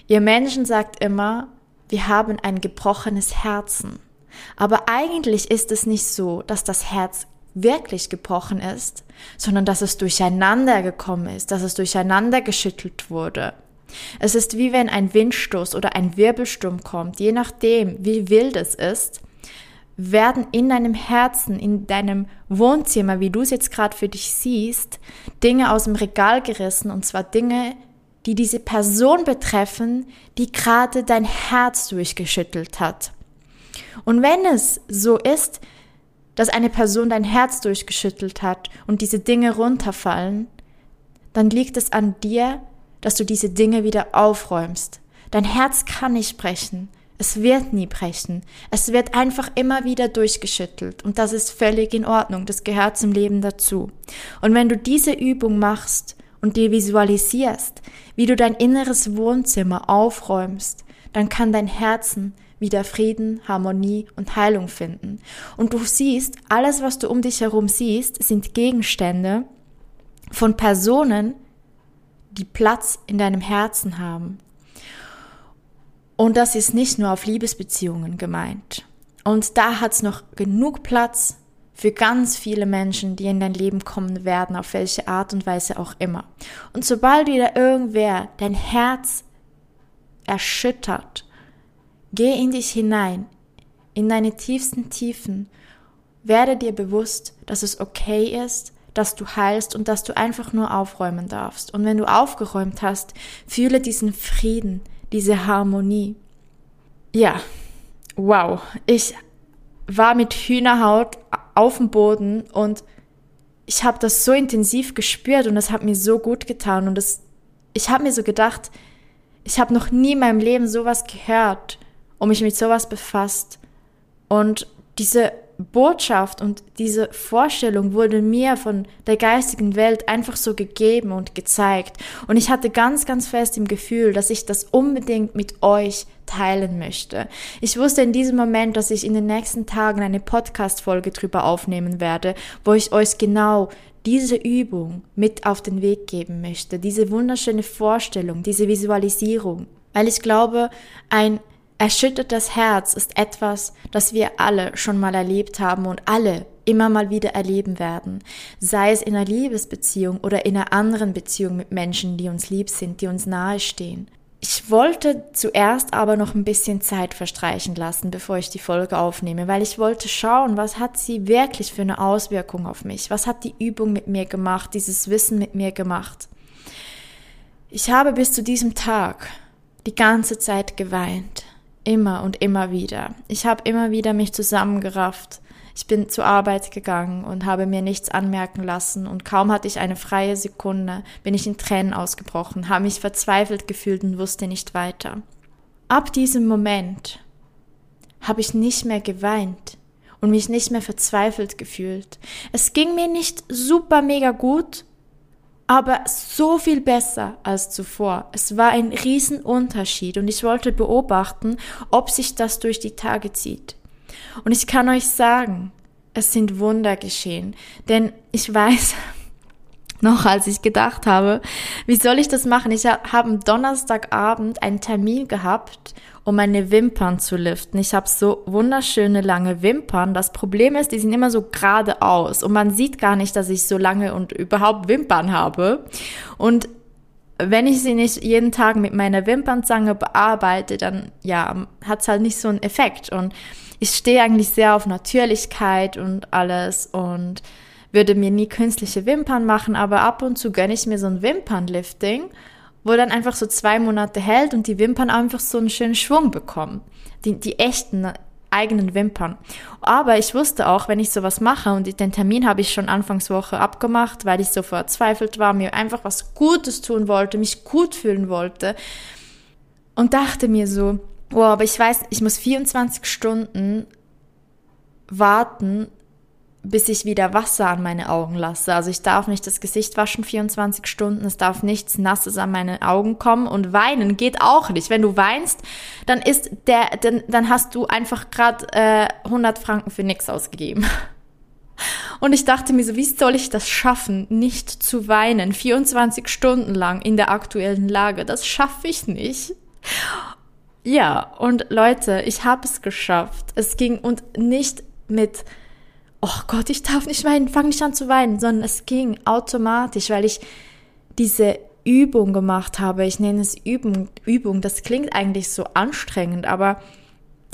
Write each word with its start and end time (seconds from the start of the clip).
Ihr 0.07 0.21
Menschen 0.21 0.65
sagt 0.65 1.03
immer, 1.03 1.49
wir 1.89 2.09
haben 2.09 2.39
ein 2.43 2.61
gebrochenes 2.61 3.45
Herzen. 3.45 3.99
Aber 4.57 4.89
eigentlich 4.89 5.51
ist 5.51 5.73
es 5.73 5.87
nicht 5.87 6.07
so, 6.07 6.43
dass 6.43 6.65
das 6.65 6.93
Herz 6.93 7.27
wirklich 7.55 8.09
gebrochen 8.09 8.61
ist, 8.61 9.05
sondern 9.37 9.65
dass 9.65 9.83
es 9.83 9.97
durcheinander 9.97 10.83
gekommen 10.83 11.35
ist, 11.35 11.51
dass 11.51 11.63
es 11.63 11.75
durcheinander 11.75 12.41
geschüttelt 12.41 13.11
wurde. 13.11 13.55
Es 14.19 14.35
ist 14.35 14.57
wie 14.57 14.73
wenn 14.73 14.89
ein 14.89 15.13
Windstoß 15.15 15.75
oder 15.75 15.97
ein 15.97 16.17
Wirbelsturm 16.17 16.83
kommt, 16.83 17.21
je 17.21 17.33
nachdem, 17.33 17.97
wie 18.05 18.29
wild 18.29 18.57
es 18.57 18.75
ist, 18.75 19.23
werden 19.99 20.47
in 20.53 20.69
deinem 20.69 20.95
Herzen, 20.95 21.59
in 21.59 21.89
deinem 21.89 22.27
Wohnzimmer, 22.49 23.19
wie 23.19 23.31
du 23.31 23.41
es 23.43 23.51
jetzt 23.51 23.73
gerade 23.73 23.97
für 23.97 24.09
dich 24.09 24.33
siehst, 24.33 25.01
Dinge 25.43 25.73
aus 25.73 25.85
dem 25.85 25.97
Regal 25.97 26.41
gerissen 26.41 26.93
und 26.93 27.05
zwar 27.05 27.25
Dinge, 27.25 27.75
die 28.25 28.37
diese 28.37 28.61
Person 28.61 29.25
betreffen, 29.25 30.07
die 30.39 30.53
gerade 30.53 31.03
dein 31.03 31.25
Herz 31.25 31.89
durchgeschüttelt 31.89 32.79
hat. 32.79 33.13
Und 34.05 34.23
wenn 34.23 34.47
es 34.47 34.81
so 34.89 35.19
ist, 35.19 35.61
dass 36.37 36.49
eine 36.49 36.71
Person 36.71 37.11
dein 37.11 37.25
Herz 37.25 37.61
durchgeschüttelt 37.61 38.41
hat 38.43 38.71
und 38.87 39.03
diese 39.03 39.19
Dinge 39.19 39.57
runterfallen, 39.57 40.47
dann 41.33 41.51
liegt 41.51 41.77
es 41.77 41.93
an 41.93 42.15
dir, 42.23 42.61
dass 43.01 43.17
du 43.17 43.25
diese 43.25 43.51
Dinge 43.51 43.83
wieder 43.83 44.09
aufräumst. 44.13 45.01
Dein 45.33 45.45
Herz 45.45 45.85
kann 45.85 46.13
nicht 46.13 46.39
brechen. 46.39 46.89
Es 47.21 47.43
wird 47.43 47.73
nie 47.73 47.87
brechen. 47.87 48.43
Es 48.71 48.93
wird 48.93 49.15
einfach 49.15 49.51
immer 49.57 49.85
wieder 49.85 50.09
durchgeschüttelt 50.09 51.05
und 51.05 51.19
das 51.19 51.33
ist 51.33 51.51
völlig 51.51 51.93
in 51.93 52.07
Ordnung. 52.07 52.47
Das 52.47 52.63
gehört 52.63 52.97
zum 52.97 53.13
Leben 53.13 53.41
dazu. 53.41 53.91
Und 54.41 54.55
wenn 54.55 54.69
du 54.69 54.77
diese 54.77 55.13
Übung 55.13 55.59
machst 55.59 56.17
und 56.41 56.57
dir 56.57 56.71
visualisierst, 56.71 57.83
wie 58.15 58.27
du 58.27 58.37
dein 58.37 58.55
inneres 58.55 59.17
Wohnzimmer 59.17 59.91
aufräumst, 59.91 60.85
dann 61.13 61.29
kann 61.29 61.53
dein 61.53 61.67
Herzen 61.67 62.35
wieder 62.61 62.85
Frieden, 62.85 63.41
Harmonie 63.47 64.07
und 64.17 64.37
Heilung 64.37 64.69
finden. 64.69 65.21
Und 65.57 65.73
du 65.73 65.79
siehst, 65.79 66.37
alles, 66.49 66.83
was 66.83 66.99
du 66.99 67.09
um 67.09 67.23
dich 67.23 67.41
herum 67.41 67.69
siehst, 67.69 68.23
sind 68.23 68.55
Gegenstände 68.55 69.45
von 70.31 70.57
Personen, 70.57 71.35
die 72.31 72.45
Platz 72.45 72.99
in 73.07 73.19
deinem 73.19 73.41
Herzen 73.41 73.99
haben. 73.99 74.39
Und 76.19 76.37
das 76.37 76.57
ist 76.57 76.75
nicht 76.75 76.99
nur 76.99 77.13
auf 77.13 77.27
Liebesbeziehungen 77.27 78.19
gemeint. 78.19 78.85
Und 79.23 79.57
da 79.57 79.81
hat 79.81 79.93
es 79.93 80.03
noch 80.03 80.25
genug 80.35 80.83
Platz 80.83 81.39
für 81.75 81.93
ganz 81.93 82.37
viele 82.37 82.67
Menschen, 82.67 83.15
die 83.15 83.27
in 83.27 83.39
dein 83.39 83.55
Leben 83.55 83.85
kommen 83.85 84.25
werden, 84.25 84.57
auf 84.57 84.75
welche 84.75 85.07
Art 85.07 85.33
und 85.33 85.47
Weise 85.47 85.79
auch 85.79 85.95
immer. 86.01 86.25
Und 86.73 86.85
sobald 86.85 87.29
wieder 87.29 87.55
irgendwer 87.55 88.31
dein 88.39 88.55
Herz 88.55 89.23
erschüttert, 90.27 91.25
geh 92.13 92.35
in 92.35 92.51
dich 92.51 92.71
hinein, 92.71 93.27
in 93.95 94.09
deine 94.09 94.37
tiefsten 94.37 94.91
Tiefen, 94.91 95.49
werde 96.25 96.57
dir 96.57 96.73
bewusst, 96.73 97.33
dass 97.47 97.63
es 97.63 97.79
okay 97.79 98.45
ist, 98.45 98.73
dass 98.93 99.15
du 99.15 99.25
heilst 99.25 99.77
und 99.77 99.87
dass 99.87 100.03
du 100.03 100.17
einfach 100.17 100.53
nur 100.53 100.75
aufräumen 100.75 101.29
darfst. 101.29 101.73
Und 101.73 101.85
wenn 101.85 101.97
du 101.99 102.13
aufgeräumt 102.13 102.83
hast, 102.83 103.15
fühle 103.47 103.81
diesen 103.81 104.13
Frieden, 104.13 104.81
diese 105.13 105.47
Harmonie. 105.47 106.17
Ja, 107.15 107.41
wow. 108.17 108.61
Ich 108.87 109.15
war 109.87 110.15
mit 110.15 110.35
Hühnerhaut 110.35 111.19
auf 111.55 111.79
dem 111.79 111.91
Boden 111.91 112.43
und 112.53 112.85
ich 113.67 113.85
habe 113.85 113.99
das 113.99 114.25
so 114.25 114.33
intensiv 114.33 114.95
gespürt 114.95 115.47
und 115.47 115.57
es 115.57 115.71
hat 115.71 115.83
mir 115.83 115.95
so 115.95 116.19
gut 116.19 116.47
getan 116.47 116.89
und 116.89 116.95
das, 116.95 117.23
ich 117.75 117.89
habe 117.89 118.05
mir 118.05 118.13
so 118.13 118.23
gedacht, 118.23 118.71
ich 119.45 119.59
habe 119.59 119.75
noch 119.75 119.91
nie 119.91 120.13
in 120.13 120.19
meinem 120.19 120.41
Leben 120.41 120.69
sowas 120.69 121.05
gehört 121.05 121.79
und 122.19 122.29
mich 122.29 122.43
mit 122.43 122.57
sowas 122.57 122.89
befasst 122.89 123.59
und 124.29 124.67
diese 124.99 125.33
Botschaft 125.59 126.41
und 126.41 126.63
diese 126.79 127.09
Vorstellung 127.13 127.93
wurde 127.93 128.23
mir 128.23 128.57
von 128.57 128.87
der 129.07 129.17
geistigen 129.17 129.75
Welt 129.75 130.09
einfach 130.09 130.37
so 130.37 130.55
gegeben 130.55 131.11
und 131.11 131.35
gezeigt. 131.35 131.97
Und 132.29 132.37
ich 132.37 132.49
hatte 132.49 132.71
ganz, 132.71 133.07
ganz 133.07 133.27
fest 133.27 133.57
im 133.57 133.67
Gefühl, 133.67 134.13
dass 134.13 134.31
ich 134.31 134.47
das 134.47 134.65
unbedingt 134.65 135.35
mit 135.35 135.63
euch 135.63 136.07
teilen 136.27 136.79
möchte. 136.79 137.29
Ich 137.61 137.77
wusste 137.77 138.03
in 138.03 138.13
diesem 138.13 138.37
Moment, 138.37 138.77
dass 138.77 138.91
ich 138.91 139.05
in 139.05 139.15
den 139.15 139.27
nächsten 139.27 139.67
Tagen 139.67 140.01
eine 140.01 140.21
Podcast-Folge 140.21 141.11
drüber 141.11 141.45
aufnehmen 141.45 142.01
werde, 142.01 142.35
wo 142.65 142.75
ich 142.75 142.93
euch 142.93 143.19
genau 143.19 143.69
diese 144.07 144.37
Übung 144.37 145.03
mit 145.17 145.45
auf 145.45 145.61
den 145.61 145.83
Weg 145.83 146.07
geben 146.07 146.41
möchte, 146.41 146.79
diese 146.79 147.11
wunderschöne 147.11 147.63
Vorstellung, 147.63 148.43
diese 148.43 148.69
Visualisierung. 148.69 149.67
Weil 149.93 150.07
ich 150.07 150.21
glaube, 150.21 150.71
ein 151.11 151.41
Erschüttertes 151.81 152.57
Herz 152.57 152.95
ist 152.95 153.17
etwas, 153.17 153.73
das 153.93 154.13
wir 154.13 154.33
alle 154.39 154.77
schon 154.77 154.99
mal 154.99 155.15
erlebt 155.15 155.61
haben 155.61 155.87
und 155.87 156.03
alle 156.07 156.45
immer 156.65 156.89
mal 156.89 157.09
wieder 157.09 157.31
erleben 157.31 157.79
werden, 157.79 158.23
sei 158.59 158.91
es 158.91 159.01
in 159.01 159.15
einer 159.15 159.25
Liebesbeziehung 159.25 160.19
oder 160.19 160.45
in 160.45 160.57
einer 160.57 160.73
anderen 160.73 161.13
Beziehung 161.13 161.57
mit 161.57 161.71
Menschen, 161.71 162.17
die 162.17 162.29
uns 162.29 162.51
lieb 162.51 162.69
sind, 162.69 163.01
die 163.01 163.07
uns 163.07 163.27
nahestehen. 163.27 164.11
Ich 164.41 164.71
wollte 164.71 165.25
zuerst 165.33 165.95
aber 165.95 166.17
noch 166.17 166.35
ein 166.35 166.45
bisschen 166.45 166.81
Zeit 166.81 167.15
verstreichen 167.15 167.77
lassen, 167.77 168.11
bevor 168.11 168.39
ich 168.39 168.51
die 168.51 168.59
Folge 168.59 168.99
aufnehme, 168.99 169.49
weil 169.49 169.63
ich 169.63 169.79
wollte 169.79 170.09
schauen, 170.09 170.57
was 170.57 170.79
hat 170.79 170.99
sie 170.99 171.27
wirklich 171.27 171.73
für 171.73 171.83
eine 171.83 171.99
Auswirkung 171.99 172.67
auf 172.67 172.85
mich? 172.85 173.09
Was 173.11 173.27
hat 173.27 173.45
die 173.45 173.55
Übung 173.59 173.93
mit 173.93 174.09
mir 174.09 174.27
gemacht, 174.27 174.75
dieses 174.75 175.09
Wissen 175.09 175.39
mit 175.39 175.55
mir 175.55 175.73
gemacht? 175.73 176.29
Ich 177.71 177.91
habe 177.91 178.13
bis 178.13 178.33
zu 178.33 178.43
diesem 178.43 178.75
Tag 178.75 179.29
die 179.87 179.95
ganze 179.95 180.39
Zeit 180.39 180.77
geweint. 180.77 181.45
Immer 181.89 182.23
und 182.23 182.43
immer 182.43 182.71
wieder. 182.71 183.15
Ich 183.29 183.47
habe 183.47 183.63
immer 183.65 183.91
wieder 183.91 184.13
mich 184.13 184.35
zusammengerafft. 184.35 185.41
Ich 185.75 185.87
bin 185.87 186.11
zur 186.11 186.27
Arbeit 186.27 186.71
gegangen 186.71 187.25
und 187.25 187.47
habe 187.47 187.65
mir 187.65 187.81
nichts 187.81 188.11
anmerken 188.11 188.63
lassen 188.63 189.07
und 189.07 189.25
kaum 189.25 189.51
hatte 189.51 189.69
ich 189.69 189.79
eine 189.79 189.97
freie 189.97 190.37
Sekunde, 190.37 191.03
bin 191.23 191.33
ich 191.33 191.47
in 191.47 191.57
Tränen 191.57 191.95
ausgebrochen, 191.95 192.69
habe 192.69 192.85
mich 192.85 193.01
verzweifelt 193.01 193.67
gefühlt 193.67 194.05
und 194.05 194.19
wusste 194.19 194.49
nicht 194.49 194.75
weiter. 194.75 195.23
Ab 195.89 196.13
diesem 196.13 196.47
Moment 196.47 197.21
habe 198.21 198.43
ich 198.43 198.53
nicht 198.53 198.85
mehr 198.85 199.01
geweint 199.01 199.79
und 200.21 200.29
mich 200.29 200.51
nicht 200.51 200.71
mehr 200.71 200.83
verzweifelt 200.83 201.57
gefühlt. 201.57 202.19
Es 202.53 202.75
ging 202.75 202.97
mir 202.97 203.09
nicht 203.09 203.45
super 203.49 204.03
mega 204.03 204.33
gut, 204.33 204.85
aber 205.69 206.01
so 206.07 206.59
viel 206.59 206.81
besser 206.81 207.37
als 207.45 207.71
zuvor. 207.71 208.31
Es 208.33 208.57
war 208.57 208.71
ein 208.71 208.89
Riesenunterschied 208.89 210.17
und 210.17 210.27
ich 210.27 210.43
wollte 210.43 210.73
beobachten, 210.73 211.59
ob 211.91 212.11
sich 212.11 212.35
das 212.35 212.59
durch 212.59 212.81
die 212.81 212.97
Tage 212.97 213.33
zieht. 213.33 213.77
Und 214.45 214.53
ich 214.53 214.67
kann 214.67 214.89
euch 214.89 215.07
sagen, 215.07 215.71
es 216.15 216.33
sind 216.33 216.59
Wunder 216.59 216.97
geschehen, 216.97 217.55
denn 217.89 218.13
ich 218.33 218.53
weiß, 218.53 218.95
noch 220.01 220.27
als 220.27 220.47
ich 220.47 220.63
gedacht 220.63 221.07
habe, 221.07 221.41
wie 221.87 221.97
soll 221.97 222.19
ich 222.19 222.29
das 222.29 222.45
machen? 222.45 222.71
Ich 222.71 222.87
habe 222.87 223.29
am 223.29 223.41
Donnerstagabend 223.41 224.63
einen 224.63 224.81
Termin 224.81 225.29
gehabt 225.29 225.95
um 226.29 226.37
meine 226.37 226.71
Wimpern 226.71 227.19
zu 227.19 227.37
liften. 227.37 227.79
Ich 227.79 227.95
habe 227.95 228.07
so 228.07 228.43
wunderschöne 228.45 229.23
lange 229.23 229.63
Wimpern. 229.63 230.13
Das 230.13 230.31
Problem 230.31 230.77
ist, 230.77 230.93
die 230.93 230.99
sind 230.99 231.15
immer 231.15 231.31
so 231.31 231.41
geradeaus 231.41 232.43
und 232.43 232.53
man 232.53 232.71
sieht 232.71 232.99
gar 232.99 233.17
nicht, 233.17 233.35
dass 233.35 233.49
ich 233.49 233.63
so 233.63 233.79
lange 233.79 234.13
und 234.13 234.33
überhaupt 234.33 234.89
Wimpern 234.89 235.33
habe. 235.33 235.87
Und 236.37 236.69
wenn 237.39 237.67
ich 237.67 237.81
sie 237.83 237.95
nicht 237.95 238.23
jeden 238.23 238.53
Tag 238.53 238.77
mit 238.77 238.93
meiner 238.93 239.25
Wimpernzange 239.25 239.95
bearbeite, 239.95 240.77
dann 240.77 241.13
ja, 241.23 241.67
hat's 241.83 242.09
halt 242.09 242.21
nicht 242.21 242.37
so 242.37 242.49
einen 242.49 242.63
Effekt. 242.63 243.11
Und 243.11 243.33
ich 243.79 243.89
stehe 243.91 244.23
eigentlich 244.23 244.51
sehr 244.51 244.77
auf 244.77 244.85
Natürlichkeit 244.85 245.97
und 245.97 246.31
alles 246.35 246.85
und 246.93 247.43
würde 247.93 248.15
mir 248.15 248.31
nie 248.31 248.49
künstliche 248.49 249.07
Wimpern 249.07 249.45
machen, 249.47 249.77
aber 249.77 250.01
ab 250.01 250.23
und 250.23 250.37
zu 250.37 250.53
gönne 250.53 250.75
ich 250.75 250.87
mir 250.87 250.99
so 250.99 251.07
ein 251.07 251.23
Wimpernlifting 251.23 252.31
wo 252.85 252.97
dann 252.97 253.11
einfach 253.11 253.35
so 253.35 253.47
zwei 253.47 253.79
Monate 253.79 254.19
hält 254.19 254.55
und 254.55 254.67
die 254.67 254.79
Wimpern 254.79 255.11
einfach 255.11 255.41
so 255.41 255.59
einen 255.59 255.71
schönen 255.71 255.95
Schwung 255.95 256.31
bekommen. 256.31 256.81
Die, 257.25 257.39
die 257.39 257.59
echten 257.59 258.13
eigenen 258.51 258.95
Wimpern. 258.95 259.37
Aber 259.83 260.19
ich 260.19 260.35
wusste 260.35 260.69
auch, 260.69 260.89
wenn 260.89 260.99
ich 260.99 261.11
sowas 261.11 261.41
mache 261.41 261.73
und 261.73 262.01
den 262.01 262.13
Termin 262.13 262.49
habe 262.49 262.63
ich 262.63 262.73
schon 262.73 262.89
Anfangswoche 262.89 263.61
abgemacht, 263.61 264.25
weil 264.25 264.41
ich 264.41 264.49
so 264.49 264.63
verzweifelt 264.63 265.39
war, 265.39 265.53
mir 265.53 265.75
einfach 265.75 266.03
was 266.03 266.35
Gutes 266.35 266.81
tun 266.81 267.09
wollte, 267.09 267.37
mich 267.37 267.65
gut 267.65 267.95
fühlen 267.95 268.31
wollte 268.31 268.75
und 269.95 270.15
dachte 270.15 270.49
mir 270.49 270.67
so, 270.67 270.99
oh, 271.35 271.43
aber 271.43 271.65
ich 271.65 271.79
weiß, 271.79 272.05
ich 272.09 272.23
muss 272.23 272.39
24 272.39 273.05
Stunden 273.05 273.87
warten, 275.11 275.89
bis 276.71 276.89
ich 276.89 277.05
wieder 277.05 277.33
Wasser 277.33 277.69
an 277.69 277.83
meine 277.83 278.11
Augen 278.11 278.35
lasse. 278.35 278.75
Also 278.75 278.91
ich 278.91 279.03
darf 279.03 279.27
nicht 279.27 279.47
das 279.47 279.61
Gesicht 279.61 279.97
waschen 279.97 280.25
24 280.25 280.87
Stunden, 280.87 281.25
es 281.25 281.37
darf 281.37 281.63
nichts 281.63 281.99
Nasses 281.99 282.37
an 282.39 282.51
meine 282.51 282.83
Augen 282.83 283.19
kommen 283.19 283.47
und 283.47 283.73
weinen 283.73 284.17
geht 284.17 284.41
auch 284.41 284.71
nicht. 284.71 284.91
Wenn 284.91 285.03
du 285.03 285.17
weinst, 285.17 285.61
dann 286.07 286.21
ist 286.21 286.51
der, 286.67 286.91
dann, 287.01 287.23
dann 287.29 287.49
hast 287.49 287.75
du 287.75 287.87
einfach 287.87 288.31
gerade 288.31 288.67
äh, 288.73 289.09
100 289.25 289.59
Franken 289.59 289.91
für 289.91 290.05
nichts 290.05 290.29
ausgegeben. 290.29 290.87
Und 292.21 292.33
ich 292.33 292.45
dachte 292.45 292.73
mir 292.73 292.83
so, 292.83 292.97
wie 292.97 293.05
soll 293.05 293.37
ich 293.37 293.51
das 293.51 293.69
schaffen, 293.69 294.27
nicht 294.31 294.69
zu 294.69 295.07
weinen, 295.07 295.53
24 295.53 296.27
Stunden 296.27 296.75
lang 296.75 297.01
in 297.03 297.17
der 297.17 297.31
aktuellen 297.31 297.89
Lage? 297.89 298.25
Das 298.25 298.45
schaffe 298.45 298.89
ich 298.89 299.07
nicht. 299.07 299.55
Ja, 300.83 301.35
und 301.39 301.67
Leute, 301.69 302.23
ich 302.27 302.45
habe 302.45 302.63
es 302.65 302.83
geschafft. 302.83 303.53
Es 303.55 303.77
ging 303.77 303.99
und 303.99 304.37
nicht 304.37 304.83
mit 305.07 305.45
oh 306.21 306.41
Gott, 306.47 306.71
ich 306.71 306.83
darf 306.83 307.07
nicht 307.07 307.25
weinen, 307.25 307.49
fang 307.49 307.67
nicht 307.67 307.83
an 307.83 307.95
zu 307.95 308.09
weinen, 308.09 308.41
sondern 308.41 308.65
es 308.65 308.87
ging 308.87 309.19
automatisch, 309.25 310.11
weil 310.11 310.25
ich 310.25 310.41
diese 311.19 311.59
Übung 311.85 312.33
gemacht 312.33 312.81
habe. 312.81 313.07
Ich 313.07 313.19
nenne 313.21 313.41
es 313.41 313.57
Übung, 313.65 314.09
Übung. 314.25 314.61
Das 314.61 314.83
klingt 314.83 315.15
eigentlich 315.15 315.49
so 315.49 315.65
anstrengend, 315.75 316.47
aber 316.47 316.81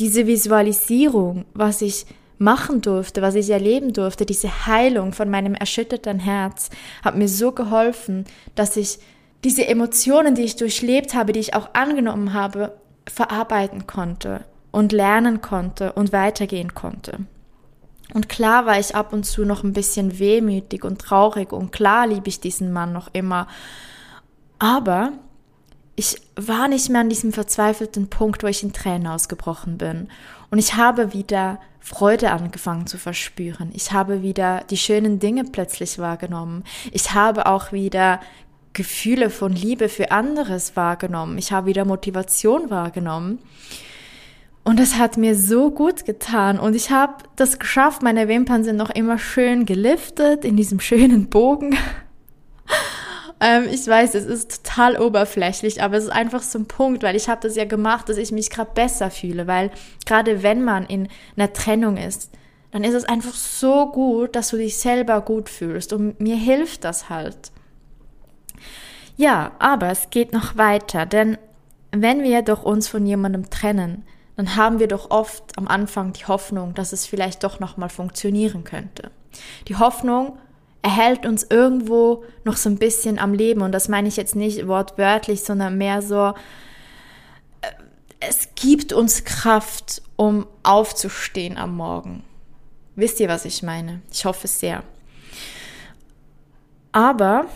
diese 0.01 0.27
Visualisierung, 0.27 1.45
was 1.55 1.83
ich 1.83 2.07
machen 2.39 2.81
durfte, 2.81 3.23
was 3.23 3.37
ich 3.37 3.51
erleben 3.51 3.93
durfte, 3.93 4.27
diese 4.27 4.67
Heilung 4.67 5.13
von 5.13 5.31
meinem 5.31 5.55
erschütterten 5.55 6.19
Herz, 6.19 6.71
hat 7.05 7.17
mir 7.17 7.29
so 7.29 7.53
geholfen, 7.53 8.25
dass 8.55 8.77
ich 8.77 8.99
diese 9.45 9.67
Emotionen, 9.69 10.35
die 10.35 10.43
ich 10.43 10.57
durchlebt 10.57 11.15
habe, 11.15 11.33
die 11.33 11.41
ich 11.41 11.55
auch 11.55 11.71
angenommen 11.75 12.33
habe, 12.33 12.77
verarbeiten 13.07 13.87
konnte 13.87 14.45
und 14.73 14.93
lernen 14.93 15.43
konnte 15.43 15.93
und 15.93 16.13
weitergehen 16.13 16.75
konnte. 16.75 17.21
Und 18.13 18.29
klar 18.29 18.67
war 18.67 18.79
ich 18.79 18.95
ab 18.95 19.13
und 19.13 19.25
zu 19.25 19.45
noch 19.45 19.65
ein 19.65 19.73
bisschen 19.73 20.19
wehmütig 20.19 20.85
und 20.85 21.01
traurig 21.01 21.53
und 21.53 21.73
klar 21.73 22.07
liebe 22.07 22.29
ich 22.29 22.41
diesen 22.41 22.73
Mann 22.73 22.93
noch 22.93 23.09
immer. 23.13 23.49
Aber 24.59 25.13
ich 25.97 26.21
war 26.37 26.69
nicht 26.69 26.91
mehr 26.91 27.01
an 27.01 27.09
diesem 27.09 27.33
verzweifelten 27.33 28.11
Punkt, 28.11 28.43
wo 28.43 28.47
ich 28.47 28.63
in 28.63 28.73
Tränen 28.73 29.07
ausgebrochen 29.07 29.79
bin. 29.79 30.09
Und 30.51 30.59
ich 30.59 30.75
habe 30.75 31.13
wieder 31.13 31.61
Freude 31.81 32.31
angefangen 32.31 32.87
zu 32.87 32.99
verspüren. 32.99 33.71
Ich 33.75 33.93
habe 33.93 34.23
wieder 34.23 34.63
die 34.71 34.77
schönen 34.77 35.19
Dinge 35.19 35.45
plötzlich 35.45 35.99
wahrgenommen. 35.99 36.65
Ich 36.93 37.13
habe 37.13 37.47
auch 37.47 37.73
wieder 37.73 38.21
Gefühle 38.73 39.31
von 39.31 39.53
Liebe 39.53 39.89
für 39.89 40.11
anderes 40.11 40.77
wahrgenommen. 40.77 41.39
Ich 41.39 41.53
habe 41.53 41.69
wieder 41.69 41.85
Motivation 41.85 42.71
wahrgenommen. 42.71 43.39
Und 44.65 44.81
das 44.81 44.97
hat 44.97 45.19
mir 45.19 45.37
so 45.37 45.71
gut 45.71 46.07
getan. 46.07 46.59
Und 46.59 46.75
ich 46.75 46.91
habe 46.91 47.25
das 47.37 47.59
geschafft. 47.59 48.03
Meine 48.03 48.29
Wimpern 48.29 48.65
sind 48.65 48.77
noch 48.77 48.91
immer 48.91 49.19
schön 49.19 49.67
geliftet 49.67 50.45
in 50.45 50.57
diesem 50.57 50.81
schönen 50.81 51.29
Bogen. 51.29 51.77
ähm, 53.41 53.65
ich 53.71 53.87
weiß, 53.87 54.15
es 54.15 54.25
ist 54.25 54.65
total 54.65 54.99
oberflächlich, 54.99 55.83
aber 55.83 55.99
es 55.99 56.05
ist 56.05 56.11
einfach 56.11 56.43
so 56.43 56.59
ein 56.59 56.67
Punkt, 56.67 57.03
weil 57.03 57.15
ich 57.15 57.29
habe 57.29 57.43
das 57.43 57.57
ja 57.57 57.67
gemacht, 57.67 58.09
dass 58.09 58.17
ich 58.17 58.33
mich 58.33 58.49
gerade 58.49 58.71
besser 58.75 59.11
fühle. 59.11 59.47
Weil 59.47 59.71
gerade 60.07 60.43
wenn 60.43 60.65
man 60.65 60.87
in 60.87 61.09
einer 61.37 61.53
Trennung 61.53 61.99
ist, 61.99 62.31
dann 62.71 62.85
ist 62.85 62.95
es 62.95 63.05
einfach 63.05 63.35
so 63.35 63.93
gut, 63.93 64.35
dass 64.35 64.49
du 64.49 64.57
dich 64.57 64.79
selber 64.79 65.21
gut 65.21 65.51
fühlst. 65.51 65.93
Und 65.93 66.21
mir 66.21 66.37
hilft 66.37 66.85
das 66.85 67.11
halt. 67.11 67.53
Ja, 69.17 69.53
aber 69.59 69.91
es 69.91 70.09
geht 70.09 70.33
noch 70.33 70.57
weiter, 70.57 71.07
denn 71.07 71.39
wenn 71.93 72.23
wir 72.25 72.43
doch 72.43 72.65
uns 72.65 72.89
von 72.89 73.07
jemandem 73.07 73.49
trennen, 73.51 74.05
dann 74.37 74.57
haben 74.57 74.79
wir 74.79 74.89
doch 74.89 75.11
oft 75.11 75.57
am 75.57 75.69
Anfang 75.69 76.13
die 76.13 76.27
Hoffnung, 76.27 76.75
dass 76.75 76.93
es 76.93 77.07
vielleicht 77.07 77.45
doch 77.45 77.61
nochmal 77.61 77.89
funktionieren 77.89 78.65
könnte. 78.65 79.11
Die 79.69 79.77
Hoffnung 79.77 80.39
erhält 80.83 81.25
uns 81.25 81.45
irgendwo 81.49 82.25
noch 82.45 82.57
so 82.57 82.69
ein 82.69 82.79
bisschen 82.79 83.19
am 83.19 83.33
Leben 83.33 83.63
und 83.63 83.73
das 83.73 83.89
meine 83.89 84.09
ich 84.09 84.17
jetzt 84.17 84.37
nicht 84.37 84.67
wortwörtlich, 84.67 85.43
sondern 85.43 85.79
mehr 85.79 86.03
so, 86.03 86.35
äh, 87.63 87.71
es 88.21 88.49
gibt 88.55 88.93
uns 88.93 89.25
Kraft, 89.25 90.03
um 90.17 90.47
aufzustehen 90.63 91.57
am 91.57 91.77
Morgen. 91.77 92.25
Wisst 92.97 93.19
ihr, 93.21 93.29
was 93.29 93.45
ich 93.45 93.63
meine? 93.63 94.03
Ich 94.13 94.25
hoffe 94.25 94.47
sehr. 94.47 94.83
Aber 96.93 97.47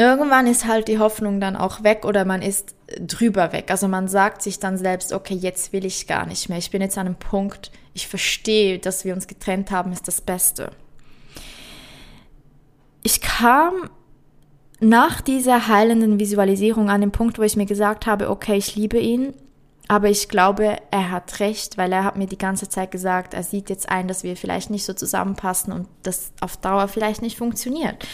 irgendwann 0.00 0.46
ist 0.46 0.66
halt 0.66 0.88
die 0.88 0.98
Hoffnung 0.98 1.40
dann 1.40 1.56
auch 1.56 1.82
weg 1.82 2.06
oder 2.06 2.24
man 2.24 2.40
ist 2.40 2.74
drüber 2.98 3.52
weg. 3.52 3.70
Also 3.70 3.86
man 3.86 4.08
sagt 4.08 4.40
sich 4.40 4.58
dann 4.58 4.78
selbst, 4.78 5.12
okay, 5.12 5.34
jetzt 5.34 5.74
will 5.74 5.84
ich 5.84 6.06
gar 6.06 6.26
nicht 6.26 6.48
mehr. 6.48 6.56
Ich 6.56 6.70
bin 6.70 6.80
jetzt 6.80 6.96
an 6.96 7.06
einem 7.06 7.16
Punkt, 7.16 7.70
ich 7.92 8.08
verstehe, 8.08 8.78
dass 8.78 9.04
wir 9.04 9.12
uns 9.12 9.26
getrennt 9.26 9.70
haben, 9.70 9.92
ist 9.92 10.08
das 10.08 10.22
Beste. 10.22 10.70
Ich 13.02 13.20
kam 13.20 13.90
nach 14.80 15.20
dieser 15.20 15.68
heilenden 15.68 16.18
Visualisierung 16.18 16.88
an 16.88 17.02
den 17.02 17.12
Punkt, 17.12 17.38
wo 17.38 17.42
ich 17.42 17.56
mir 17.56 17.66
gesagt 17.66 18.06
habe, 18.06 18.30
okay, 18.30 18.56
ich 18.56 18.76
liebe 18.76 18.98
ihn, 18.98 19.34
aber 19.86 20.08
ich 20.08 20.30
glaube, 20.30 20.76
er 20.90 21.10
hat 21.10 21.40
recht, 21.40 21.76
weil 21.76 21.92
er 21.92 22.04
hat 22.04 22.16
mir 22.16 22.26
die 22.26 22.38
ganze 22.38 22.70
Zeit 22.70 22.90
gesagt, 22.90 23.34
er 23.34 23.42
sieht 23.42 23.68
jetzt 23.68 23.90
ein, 23.90 24.08
dass 24.08 24.22
wir 24.22 24.36
vielleicht 24.36 24.70
nicht 24.70 24.86
so 24.86 24.94
zusammenpassen 24.94 25.74
und 25.74 25.88
das 26.04 26.32
auf 26.40 26.56
Dauer 26.56 26.88
vielleicht 26.88 27.20
nicht 27.20 27.36
funktioniert. 27.36 28.06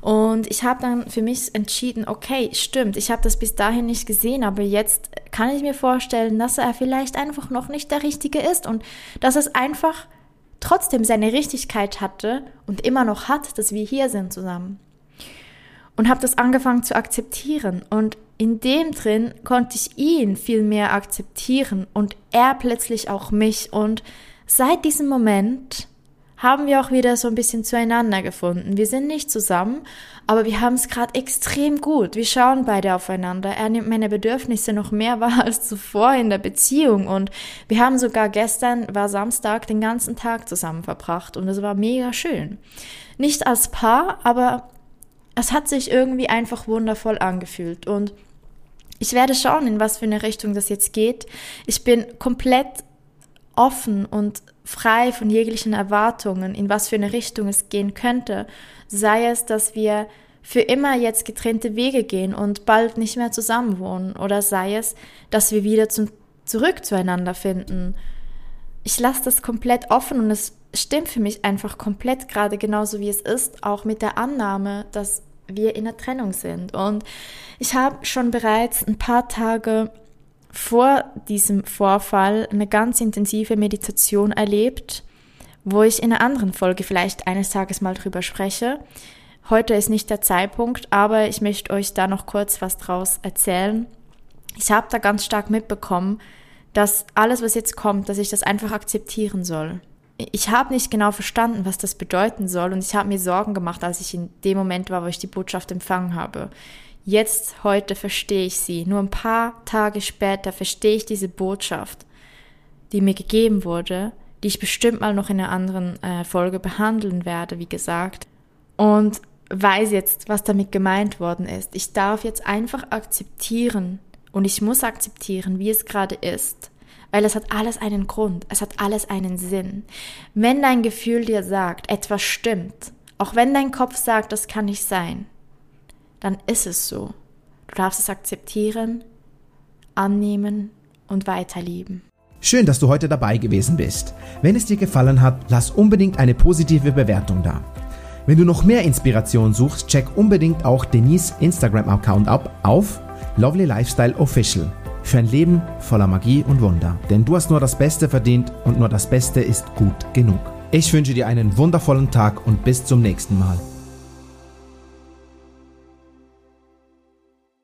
Und 0.00 0.50
ich 0.50 0.62
habe 0.64 0.80
dann 0.80 1.10
für 1.10 1.22
mich 1.22 1.54
entschieden, 1.54 2.08
okay, 2.08 2.50
stimmt, 2.52 2.96
ich 2.96 3.10
habe 3.10 3.22
das 3.22 3.38
bis 3.38 3.54
dahin 3.54 3.86
nicht 3.86 4.06
gesehen, 4.06 4.44
aber 4.44 4.62
jetzt 4.62 5.10
kann 5.30 5.50
ich 5.50 5.62
mir 5.62 5.74
vorstellen, 5.74 6.38
dass 6.38 6.58
er 6.58 6.72
vielleicht 6.72 7.16
einfach 7.16 7.50
noch 7.50 7.68
nicht 7.68 7.90
der 7.90 8.02
Richtige 8.02 8.38
ist 8.38 8.66
und 8.66 8.82
dass 9.20 9.36
es 9.36 9.54
einfach 9.54 10.06
trotzdem 10.60 11.04
seine 11.04 11.32
Richtigkeit 11.32 12.00
hatte 12.00 12.42
und 12.66 12.86
immer 12.86 13.04
noch 13.04 13.28
hat, 13.28 13.58
dass 13.58 13.72
wir 13.72 13.84
hier 13.84 14.08
sind 14.08 14.32
zusammen 14.32 14.78
und 16.00 16.08
habe 16.08 16.22
das 16.22 16.38
angefangen 16.38 16.82
zu 16.82 16.96
akzeptieren. 16.96 17.84
Und 17.90 18.16
in 18.38 18.58
dem 18.58 18.92
drin 18.92 19.34
konnte 19.44 19.76
ich 19.76 19.98
ihn 19.98 20.34
viel 20.34 20.62
mehr 20.62 20.94
akzeptieren 20.94 21.86
und 21.92 22.16
er 22.32 22.54
plötzlich 22.54 23.10
auch 23.10 23.30
mich. 23.30 23.74
Und 23.74 24.02
seit 24.46 24.86
diesem 24.86 25.08
Moment 25.08 25.88
haben 26.40 26.66
wir 26.66 26.80
auch 26.80 26.90
wieder 26.90 27.18
so 27.18 27.28
ein 27.28 27.34
bisschen 27.34 27.64
zueinander 27.64 28.22
gefunden. 28.22 28.78
Wir 28.78 28.86
sind 28.86 29.06
nicht 29.06 29.30
zusammen, 29.30 29.82
aber 30.26 30.46
wir 30.46 30.62
haben 30.62 30.74
es 30.74 30.88
gerade 30.88 31.14
extrem 31.14 31.82
gut. 31.82 32.16
Wir 32.16 32.24
schauen 32.24 32.64
beide 32.64 32.94
aufeinander. 32.94 33.50
Er 33.50 33.68
nimmt 33.68 33.88
meine 33.88 34.08
Bedürfnisse 34.08 34.72
noch 34.72 34.90
mehr 34.90 35.20
wahr 35.20 35.44
als 35.44 35.68
zuvor 35.68 36.14
in 36.14 36.30
der 36.30 36.38
Beziehung 36.38 37.06
und 37.06 37.30
wir 37.68 37.78
haben 37.78 37.98
sogar 37.98 38.30
gestern, 38.30 38.92
war 38.94 39.10
Samstag, 39.10 39.66
den 39.66 39.82
ganzen 39.82 40.16
Tag 40.16 40.48
zusammen 40.48 40.82
verbracht 40.82 41.36
und 41.36 41.46
es 41.46 41.60
war 41.60 41.74
mega 41.74 42.14
schön. 42.14 42.56
Nicht 43.18 43.46
als 43.46 43.68
Paar, 43.68 44.18
aber 44.24 44.70
es 45.34 45.52
hat 45.52 45.68
sich 45.68 45.90
irgendwie 45.90 46.30
einfach 46.30 46.66
wundervoll 46.66 47.18
angefühlt 47.18 47.86
und 47.86 48.14
ich 48.98 49.12
werde 49.12 49.34
schauen, 49.34 49.66
in 49.66 49.80
was 49.80 49.98
für 49.98 50.06
eine 50.06 50.22
Richtung 50.22 50.54
das 50.54 50.68
jetzt 50.70 50.92
geht. 50.92 51.26
Ich 51.66 51.84
bin 51.84 52.18
komplett 52.18 52.84
offen 53.56 54.06
und 54.06 54.42
frei 54.64 55.12
von 55.12 55.30
jeglichen 55.30 55.72
Erwartungen, 55.72 56.54
in 56.54 56.68
was 56.68 56.88
für 56.88 56.96
eine 56.96 57.12
Richtung 57.12 57.48
es 57.48 57.68
gehen 57.68 57.94
könnte. 57.94 58.46
Sei 58.88 59.26
es, 59.26 59.46
dass 59.46 59.74
wir 59.74 60.06
für 60.42 60.60
immer 60.60 60.96
jetzt 60.96 61.24
getrennte 61.24 61.76
Wege 61.76 62.04
gehen 62.04 62.34
und 62.34 62.64
bald 62.64 62.96
nicht 62.96 63.16
mehr 63.16 63.32
zusammenwohnen, 63.32 64.16
oder 64.16 64.42
sei 64.42 64.76
es, 64.76 64.94
dass 65.30 65.52
wir 65.52 65.64
wieder 65.64 65.88
zum, 65.88 66.10
zurück 66.44 66.84
zueinander 66.84 67.34
finden. 67.34 67.94
Ich 68.82 68.98
lasse 68.98 69.22
das 69.24 69.42
komplett 69.42 69.90
offen 69.90 70.18
und 70.20 70.30
es 70.30 70.56
stimmt 70.74 71.08
für 71.08 71.20
mich 71.20 71.44
einfach 71.44 71.78
komplett 71.78 72.28
gerade 72.28 72.56
genauso 72.56 73.00
wie 73.00 73.08
es 73.08 73.20
ist, 73.20 73.62
auch 73.64 73.84
mit 73.84 74.02
der 74.02 74.16
Annahme, 74.16 74.86
dass 74.92 75.22
wir 75.46 75.76
in 75.76 75.84
der 75.84 75.96
Trennung 75.96 76.32
sind. 76.32 76.74
Und 76.74 77.04
ich 77.58 77.74
habe 77.74 78.04
schon 78.06 78.30
bereits 78.30 78.86
ein 78.86 78.96
paar 78.96 79.28
Tage 79.28 79.90
vor 80.50 81.04
diesem 81.28 81.64
Vorfall 81.64 82.48
eine 82.50 82.66
ganz 82.66 83.00
intensive 83.00 83.56
Meditation 83.56 84.32
erlebt, 84.32 85.04
wo 85.64 85.82
ich 85.82 86.02
in 86.02 86.12
einer 86.12 86.22
anderen 86.22 86.52
Folge 86.52 86.84
vielleicht 86.84 87.26
eines 87.26 87.50
Tages 87.50 87.80
mal 87.80 87.94
drüber 87.94 88.22
spreche. 88.22 88.80
Heute 89.48 89.74
ist 89.74 89.90
nicht 89.90 90.10
der 90.10 90.20
Zeitpunkt, 90.20 90.92
aber 90.92 91.28
ich 91.28 91.40
möchte 91.40 91.72
euch 91.72 91.94
da 91.94 92.06
noch 92.06 92.26
kurz 92.26 92.60
was 92.62 92.78
draus 92.78 93.20
erzählen. 93.22 93.86
Ich 94.56 94.70
habe 94.70 94.88
da 94.90 94.98
ganz 94.98 95.24
stark 95.24 95.50
mitbekommen, 95.50 96.20
dass 96.72 97.04
alles, 97.14 97.42
was 97.42 97.54
jetzt 97.54 97.76
kommt, 97.76 98.08
dass 98.08 98.18
ich 98.18 98.28
das 98.28 98.42
einfach 98.42 98.72
akzeptieren 98.72 99.44
soll 99.44 99.80
ich 100.32 100.50
habe 100.50 100.72
nicht 100.72 100.90
genau 100.90 101.12
verstanden, 101.12 101.64
was 101.64 101.78
das 101.78 101.94
bedeuten 101.94 102.48
soll 102.48 102.72
und 102.72 102.84
ich 102.84 102.94
habe 102.94 103.08
mir 103.08 103.18
Sorgen 103.18 103.54
gemacht, 103.54 103.82
als 103.84 104.00
ich 104.00 104.14
in 104.14 104.30
dem 104.44 104.58
Moment 104.58 104.90
war, 104.90 105.02
wo 105.02 105.06
ich 105.06 105.18
die 105.18 105.26
Botschaft 105.26 105.70
empfangen 105.72 106.14
habe. 106.14 106.50
Jetzt, 107.04 107.64
heute 107.64 107.94
verstehe 107.94 108.46
ich 108.46 108.56
sie. 108.56 108.84
Nur 108.84 109.00
ein 109.00 109.10
paar 109.10 109.64
Tage 109.64 110.00
später 110.00 110.52
verstehe 110.52 110.96
ich 110.96 111.06
diese 111.06 111.28
Botschaft, 111.28 112.06
die 112.92 113.00
mir 113.00 113.14
gegeben 113.14 113.64
wurde, 113.64 114.12
die 114.42 114.48
ich 114.48 114.58
bestimmt 114.58 115.00
mal 115.00 115.14
noch 115.14 115.30
in 115.30 115.40
einer 115.40 115.50
anderen 115.50 116.02
äh, 116.02 116.24
Folge 116.24 116.60
behandeln 116.60 117.24
werde, 117.24 117.58
wie 117.58 117.68
gesagt. 117.68 118.26
Und 118.76 119.20
weiß 119.50 119.90
jetzt, 119.90 120.28
was 120.28 120.44
damit 120.44 120.72
gemeint 120.72 121.20
worden 121.20 121.46
ist. 121.46 121.74
Ich 121.74 121.92
darf 121.92 122.24
jetzt 122.24 122.46
einfach 122.46 122.84
akzeptieren 122.90 123.98
und 124.32 124.44
ich 124.44 124.62
muss 124.62 124.84
akzeptieren, 124.84 125.58
wie 125.58 125.70
es 125.70 125.84
gerade 125.84 126.14
ist 126.14 126.70
weil 127.10 127.24
es 127.24 127.34
hat 127.34 127.52
alles 127.52 127.78
einen 127.78 128.06
Grund, 128.06 128.46
es 128.48 128.60
hat 128.60 128.78
alles 128.78 129.08
einen 129.10 129.36
Sinn. 129.36 129.84
Wenn 130.34 130.62
dein 130.62 130.82
Gefühl 130.82 131.24
dir 131.24 131.42
sagt, 131.42 131.90
etwas 131.90 132.22
stimmt, 132.22 132.92
auch 133.18 133.34
wenn 133.34 133.52
dein 133.52 133.72
Kopf 133.72 133.96
sagt, 133.96 134.32
das 134.32 134.48
kann 134.48 134.66
nicht 134.66 134.84
sein, 134.84 135.26
dann 136.20 136.38
ist 136.46 136.66
es 136.66 136.88
so. 136.88 137.14
Du 137.66 137.74
darfst 137.74 138.00
es 138.00 138.10
akzeptieren, 138.10 139.04
annehmen 139.94 140.70
und 141.08 141.26
weiterlieben. 141.26 142.02
Schön, 142.40 142.64
dass 142.64 142.78
du 142.78 142.88
heute 142.88 143.08
dabei 143.08 143.36
gewesen 143.36 143.76
bist. 143.76 144.14
Wenn 144.40 144.56
es 144.56 144.64
dir 144.64 144.76
gefallen 144.76 145.20
hat, 145.20 145.50
lass 145.50 145.70
unbedingt 145.70 146.18
eine 146.18 146.34
positive 146.34 146.92
Bewertung 146.92 147.42
da. 147.42 147.62
Wenn 148.26 148.38
du 148.38 148.44
noch 148.44 148.64
mehr 148.64 148.82
Inspiration 148.82 149.52
suchst, 149.52 149.88
check 149.88 150.06
unbedingt 150.16 150.64
auch 150.64 150.84
Denise 150.84 151.34
Instagram-Account 151.40 152.28
ab 152.28 152.50
auf 152.62 153.00
Lovely 153.36 153.64
Lifestyle 153.64 154.14
Official 154.16 154.72
für 155.02 155.18
ein 155.18 155.30
Leben 155.30 155.62
voller 155.80 156.06
Magie 156.06 156.44
und 156.46 156.60
Wunder. 156.60 156.98
Denn 157.08 157.24
du 157.24 157.36
hast 157.36 157.50
nur 157.50 157.60
das 157.60 157.76
Beste 157.76 158.08
verdient 158.08 158.52
und 158.64 158.78
nur 158.78 158.88
das 158.88 159.08
Beste 159.08 159.40
ist 159.40 159.74
gut 159.74 160.06
genug. 160.12 160.40
Ich 160.70 160.92
wünsche 160.92 161.14
dir 161.14 161.26
einen 161.26 161.56
wundervollen 161.56 162.10
Tag 162.10 162.46
und 162.46 162.64
bis 162.64 162.84
zum 162.84 163.02
nächsten 163.02 163.38
Mal. 163.38 163.58